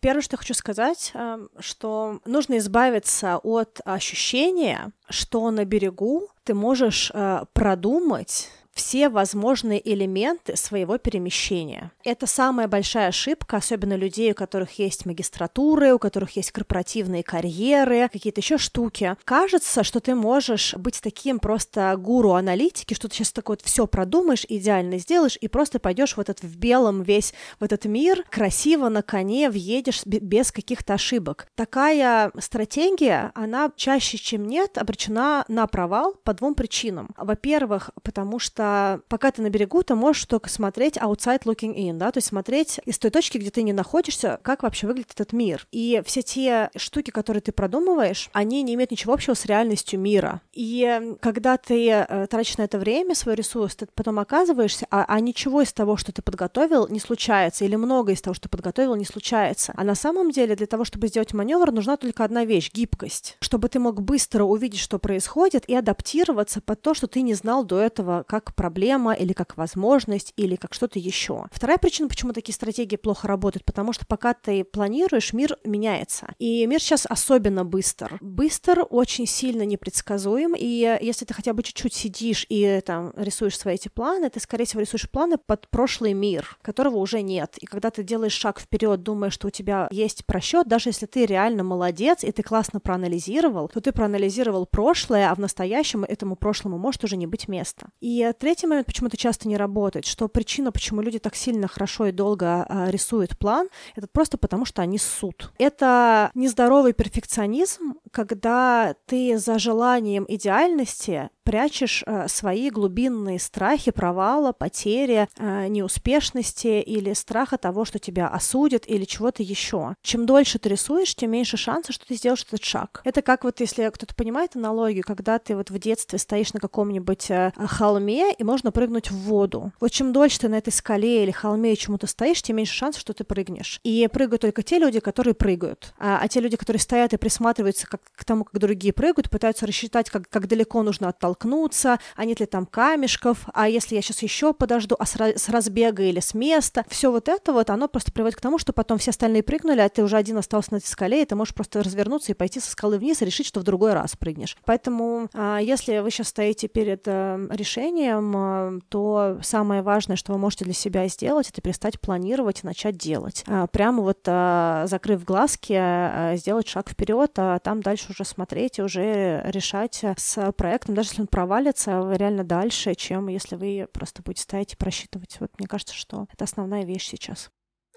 Первое, 0.00 0.22
что 0.22 0.36
хочу 0.36 0.52
сказать, 0.54 1.12
эм, 1.14 1.48
что 1.58 2.20
нужно 2.26 2.58
избавиться 2.58 3.38
от 3.38 3.80
ощущения, 3.84 4.92
что 5.08 5.50
на 5.50 5.64
берегу 5.64 6.28
ты 6.42 6.52
можешь 6.52 7.10
э, 7.14 7.44
продумать 7.54 8.50
все 8.74 9.08
возможные 9.08 9.80
элементы 9.92 10.56
своего 10.56 10.98
перемещения. 10.98 11.92
Это 12.04 12.26
самая 12.26 12.68
большая 12.68 13.08
ошибка, 13.08 13.58
особенно 13.58 13.94
людей, 13.94 14.32
у 14.32 14.34
которых 14.34 14.78
есть 14.78 15.06
магистратуры, 15.06 15.94
у 15.94 15.98
которых 15.98 16.36
есть 16.36 16.50
корпоративные 16.52 17.22
карьеры, 17.22 18.08
какие-то 18.12 18.40
еще 18.40 18.58
штуки. 18.58 19.16
Кажется, 19.24 19.84
что 19.84 20.00
ты 20.00 20.14
можешь 20.14 20.74
быть 20.74 21.00
таким 21.00 21.38
просто 21.38 21.94
гуру 21.96 22.32
аналитики, 22.32 22.94
что 22.94 23.08
ты 23.08 23.16
сейчас 23.16 23.32
такое 23.32 23.56
вот 23.56 23.64
все 23.64 23.86
продумаешь, 23.86 24.44
идеально 24.48 24.98
сделаешь 24.98 25.38
и 25.40 25.48
просто 25.48 25.78
пойдешь 25.78 26.16
в 26.16 26.20
этот 26.20 26.42
в 26.42 26.56
белом 26.56 27.02
весь 27.02 27.32
в 27.60 27.64
этот 27.64 27.84
мир, 27.84 28.24
красиво 28.30 28.88
на 28.88 29.02
коне 29.02 29.50
въедешь 29.50 30.04
без 30.04 30.50
каких-то 30.50 30.94
ошибок. 30.94 31.46
Такая 31.54 32.32
стратегия, 32.40 33.30
она 33.34 33.70
чаще, 33.76 34.18
чем 34.18 34.46
нет, 34.46 34.78
обречена 34.78 35.44
на 35.48 35.66
провал 35.66 36.14
по 36.24 36.34
двум 36.34 36.54
причинам. 36.54 37.10
Во-первых, 37.16 37.90
потому 38.02 38.38
что 38.38 38.63
что 38.64 39.02
пока 39.08 39.30
ты 39.30 39.42
на 39.42 39.50
берегу, 39.50 39.82
ты 39.82 39.94
можешь 39.94 40.24
только 40.24 40.48
смотреть 40.48 40.96
outside 40.96 41.42
looking 41.42 41.74
in, 41.74 41.94
да, 41.94 42.10
то 42.10 42.18
есть 42.18 42.28
смотреть 42.28 42.80
из 42.84 42.98
той 42.98 43.10
точки, 43.10 43.38
где 43.38 43.50
ты 43.50 43.62
не 43.62 43.72
находишься, 43.72 44.38
как 44.42 44.62
вообще 44.62 44.86
выглядит 44.86 45.12
этот 45.12 45.32
мир. 45.32 45.66
И 45.70 46.02
все 46.06 46.22
те 46.22 46.70
штуки, 46.76 47.10
которые 47.10 47.42
ты 47.42 47.52
продумываешь, 47.52 48.30
они 48.32 48.62
не 48.62 48.74
имеют 48.74 48.90
ничего 48.90 49.12
общего 49.12 49.34
с 49.34 49.46
реальностью 49.46 50.00
мира. 50.00 50.40
И 50.52 51.16
когда 51.20 51.56
ты 51.56 51.90
э, 51.90 52.26
тратишь 52.28 52.56
на 52.58 52.62
это 52.62 52.78
время, 52.78 53.14
свой 53.14 53.34
ресурс, 53.34 53.76
ты 53.76 53.86
потом 53.94 54.18
оказываешься, 54.18 54.86
а, 54.90 55.04
а 55.06 55.20
ничего 55.20 55.62
из 55.62 55.72
того, 55.72 55.96
что 55.96 56.12
ты 56.12 56.22
подготовил, 56.22 56.88
не 56.88 57.00
случается, 57.00 57.64
или 57.64 57.76
много 57.76 58.12
из 58.12 58.22
того, 58.22 58.34
что 58.34 58.44
ты 58.44 58.48
подготовил, 58.48 58.94
не 58.94 59.04
случается. 59.04 59.72
А 59.76 59.84
на 59.84 59.94
самом 59.94 60.30
деле 60.30 60.56
для 60.56 60.66
того, 60.66 60.84
чтобы 60.84 61.08
сделать 61.08 61.34
маневр, 61.34 61.72
нужна 61.72 61.96
только 61.96 62.24
одна 62.24 62.44
вещь— 62.44 62.70
гибкость, 62.74 63.36
чтобы 63.40 63.68
ты 63.68 63.78
мог 63.78 64.02
быстро 64.02 64.44
увидеть, 64.44 64.80
что 64.80 64.98
происходит, 64.98 65.68
и 65.68 65.74
адаптироваться 65.74 66.60
под 66.60 66.80
то, 66.80 66.94
что 66.94 67.06
ты 67.06 67.22
не 67.22 67.34
знал 67.34 67.64
до 67.64 67.78
этого, 67.78 68.24
как 68.26 68.53
проблема, 68.54 69.12
или 69.12 69.32
как 69.32 69.56
возможность, 69.56 70.32
или 70.36 70.56
как 70.56 70.74
что-то 70.74 70.98
еще. 70.98 71.46
Вторая 71.50 71.78
причина, 71.78 72.08
почему 72.08 72.32
такие 72.32 72.54
стратегии 72.54 72.96
плохо 72.96 73.28
работают, 73.28 73.64
потому 73.64 73.92
что 73.92 74.06
пока 74.06 74.34
ты 74.34 74.64
планируешь, 74.64 75.32
мир 75.32 75.58
меняется. 75.64 76.34
И 76.38 76.66
мир 76.66 76.80
сейчас 76.80 77.06
особенно 77.06 77.64
быстр. 77.64 78.18
Быстр, 78.20 78.86
очень 78.88 79.26
сильно 79.26 79.62
непредсказуем, 79.62 80.54
и 80.56 80.98
если 81.00 81.24
ты 81.24 81.34
хотя 81.34 81.52
бы 81.52 81.62
чуть-чуть 81.62 81.94
сидишь 81.94 82.46
и 82.48 82.80
там 82.84 83.12
рисуешь 83.16 83.58
свои 83.58 83.74
эти 83.74 83.88
планы, 83.88 84.30
ты, 84.30 84.40
скорее 84.40 84.64
всего, 84.64 84.80
рисуешь 84.80 85.10
планы 85.10 85.36
под 85.36 85.68
прошлый 85.68 86.12
мир, 86.12 86.58
которого 86.62 86.98
уже 86.98 87.22
нет. 87.22 87.56
И 87.58 87.66
когда 87.66 87.90
ты 87.90 88.02
делаешь 88.02 88.32
шаг 88.32 88.60
вперед, 88.60 89.02
думая, 89.02 89.30
что 89.30 89.48
у 89.48 89.50
тебя 89.50 89.88
есть 89.90 90.24
просчет, 90.24 90.68
даже 90.68 90.90
если 90.90 91.06
ты 91.06 91.26
реально 91.26 91.64
молодец, 91.64 92.24
и 92.24 92.30
ты 92.30 92.42
классно 92.42 92.80
проанализировал, 92.80 93.68
то 93.68 93.80
ты 93.80 93.92
проанализировал 93.92 94.66
прошлое, 94.66 95.30
а 95.30 95.34
в 95.34 95.38
настоящем 95.38 96.04
этому 96.04 96.36
прошлому 96.36 96.78
может 96.78 97.04
уже 97.04 97.16
не 97.16 97.26
быть 97.26 97.48
места. 97.48 97.88
И 98.00 98.32
третий 98.44 98.66
момент, 98.66 98.86
почему 98.86 99.08
это 99.08 99.16
часто 99.16 99.48
не 99.48 99.56
работает, 99.56 100.04
что 100.04 100.28
причина, 100.28 100.70
почему 100.70 101.00
люди 101.00 101.18
так 101.18 101.34
сильно 101.34 101.66
хорошо 101.66 102.08
и 102.08 102.12
долго 102.12 102.66
а, 102.68 102.90
рисуют 102.90 103.38
план, 103.38 103.70
это 103.96 104.06
просто 104.06 104.36
потому, 104.36 104.66
что 104.66 104.82
они 104.82 104.98
ссут. 104.98 105.50
Это 105.56 106.30
нездоровый 106.34 106.92
перфекционизм, 106.92 107.94
когда 108.10 108.96
ты 109.06 109.38
за 109.38 109.58
желанием 109.58 110.26
идеальности 110.28 111.30
прячешь 111.44 112.02
э, 112.06 112.26
свои 112.28 112.70
глубинные 112.70 113.38
страхи 113.38 113.90
провала, 113.90 114.52
потери, 114.52 115.28
э, 115.36 115.66
неуспешности 115.68 116.80
или 116.80 117.12
страха 117.12 117.58
того, 117.58 117.84
что 117.84 117.98
тебя 117.98 118.28
осудят 118.28 118.84
или 118.86 119.04
чего-то 119.04 119.42
еще. 119.42 119.94
Чем 120.02 120.26
дольше 120.26 120.58
ты 120.58 120.70
рисуешь, 120.70 121.14
тем 121.14 121.30
меньше 121.30 121.56
шансов, 121.56 121.94
что 121.94 122.06
ты 122.06 122.16
сделаешь 122.16 122.44
этот 122.48 122.64
шаг. 122.64 123.02
Это 123.04 123.22
как 123.22 123.44
вот, 123.44 123.60
если 123.60 123.88
кто-то 123.90 124.14
понимает 124.14 124.56
аналогию, 124.56 125.04
когда 125.06 125.38
ты 125.38 125.54
вот 125.54 125.70
в 125.70 125.78
детстве 125.78 126.18
стоишь 126.18 126.52
на 126.54 126.60
каком-нибудь 126.60 127.30
э, 127.30 127.52
холме 127.56 128.32
и 128.32 128.42
можно 128.42 128.72
прыгнуть 128.72 129.10
в 129.10 129.16
воду. 129.16 129.72
Вот 129.80 129.90
чем 129.90 130.12
дольше 130.12 130.40
ты 130.40 130.48
на 130.48 130.56
этой 130.56 130.72
скале 130.72 131.22
или 131.22 131.30
холме 131.30 131.76
чему-то 131.76 132.06
стоишь, 132.06 132.42
тем 132.42 132.56
меньше 132.56 132.74
шансов, 132.74 133.00
что 133.00 133.12
ты 133.12 133.24
прыгнешь. 133.24 133.80
И 133.84 134.08
прыгают 134.12 134.42
только 134.42 134.62
те 134.62 134.78
люди, 134.78 135.00
которые 135.00 135.34
прыгают. 135.34 135.94
А, 135.98 136.18
а 136.20 136.28
те 136.28 136.40
люди, 136.40 136.56
которые 136.56 136.80
стоят 136.80 137.12
и 137.12 137.16
присматриваются, 137.16 137.86
как 137.86 138.00
к 138.14 138.24
тому, 138.24 138.44
как 138.44 138.60
другие 138.60 138.92
прыгают, 138.92 139.30
пытаются 139.30 139.66
рассчитать, 139.66 140.10
как, 140.10 140.28
как 140.28 140.48
далеко 140.48 140.82
нужно 140.82 141.08
оттолкнуться, 141.34 141.98
а 142.16 142.24
нет 142.24 142.40
ли 142.40 142.46
там 142.46 142.66
камешков, 142.66 143.46
а 143.52 143.68
если 143.68 143.96
я 143.96 144.02
сейчас 144.02 144.22
еще 144.22 144.52
подожду, 144.52 144.96
а 144.98 145.06
с, 145.06 145.48
разбега 145.48 146.02
или 146.02 146.20
с 146.20 146.34
места. 146.34 146.84
Все 146.88 147.10
вот 147.10 147.28
это 147.28 147.52
вот, 147.52 147.70
оно 147.70 147.88
просто 147.88 148.12
приводит 148.12 148.36
к 148.36 148.40
тому, 148.40 148.58
что 148.58 148.72
потом 148.72 148.98
все 148.98 149.10
остальные 149.10 149.42
прыгнули, 149.42 149.80
а 149.80 149.88
ты 149.88 150.02
уже 150.02 150.16
один 150.16 150.38
остался 150.38 150.72
на 150.72 150.76
этой 150.78 150.86
скале, 150.86 151.22
и 151.22 151.24
ты 151.24 151.34
можешь 151.34 151.54
просто 151.54 151.82
развернуться 151.82 152.32
и 152.32 152.34
пойти 152.34 152.60
со 152.60 152.70
скалы 152.70 152.98
вниз 152.98 153.22
и 153.22 153.24
решить, 153.24 153.46
что 153.46 153.60
в 153.60 153.62
другой 153.64 153.94
раз 153.94 154.16
прыгнешь. 154.16 154.56
Поэтому, 154.64 155.28
а, 155.34 155.58
если 155.58 155.98
вы 155.98 156.10
сейчас 156.10 156.28
стоите 156.28 156.68
перед 156.68 157.02
э, 157.06 157.48
решением, 157.50 158.34
э, 158.36 158.80
то 158.88 159.38
самое 159.42 159.82
важное, 159.82 160.16
что 160.16 160.32
вы 160.32 160.38
можете 160.38 160.64
для 160.64 160.74
себя 160.74 161.06
сделать, 161.08 161.50
это 161.50 161.60
перестать 161.60 162.00
планировать 162.00 162.62
и 162.62 162.66
начать 162.66 162.96
делать. 162.96 163.44
А, 163.46 163.66
прямо 163.66 164.02
вот 164.02 164.20
а, 164.26 164.86
закрыв 164.86 165.24
глазки, 165.24 166.36
сделать 166.36 166.68
шаг 166.68 166.90
вперед, 166.90 167.32
а 167.36 167.58
там 167.58 167.82
дальше 167.82 168.06
уже 168.10 168.24
смотреть 168.24 168.78
и 168.78 168.82
уже 168.82 169.42
решать 169.46 170.04
с 170.16 170.52
проектом, 170.52 170.94
даже 170.94 171.10
если 171.10 171.23
он 171.24 171.28
провалится, 171.28 172.12
реально 172.12 172.44
дальше, 172.44 172.94
чем 172.94 173.28
если 173.28 173.56
вы 173.56 173.88
просто 173.90 174.22
будете 174.22 174.42
стоять 174.42 174.74
и 174.74 174.76
просчитывать. 174.76 175.36
Вот 175.40 175.50
мне 175.58 175.66
кажется, 175.66 175.94
что 175.94 176.26
это 176.32 176.44
основная 176.44 176.84
вещь 176.84 177.08
сейчас. 177.08 177.50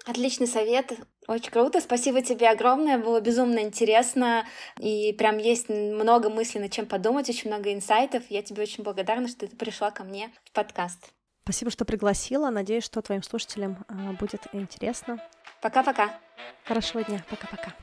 Отличный 0.06 0.46
совет, 0.46 0.92
очень 1.26 1.50
круто, 1.50 1.80
спасибо 1.80 2.22
тебе 2.22 2.48
огромное, 2.48 2.98
было 2.98 3.20
безумно 3.20 3.58
интересно, 3.58 4.46
и 4.78 5.12
прям 5.12 5.36
есть 5.36 5.68
много 5.68 6.30
мыслей, 6.30 6.60
над 6.60 6.72
чем 6.72 6.86
подумать, 6.86 7.28
очень 7.28 7.50
много 7.50 7.74
инсайтов. 7.74 8.22
Я 8.30 8.42
тебе 8.42 8.62
очень 8.62 8.84
благодарна, 8.84 9.28
что 9.28 9.46
ты 9.46 9.54
пришла 9.56 9.90
ко 9.90 10.04
мне 10.04 10.30
в 10.44 10.52
подкаст. 10.52 11.10
Спасибо, 11.42 11.70
что 11.70 11.84
пригласила. 11.84 12.48
Надеюсь, 12.48 12.84
что 12.84 13.02
твоим 13.02 13.22
слушателям 13.22 13.84
а, 13.88 14.12
будет 14.12 14.46
интересно. 14.52 15.18
Пока-пока. 15.60 16.18
Хорошего 16.64 17.02
дня. 17.02 17.24
Пока-пока. 17.28 17.74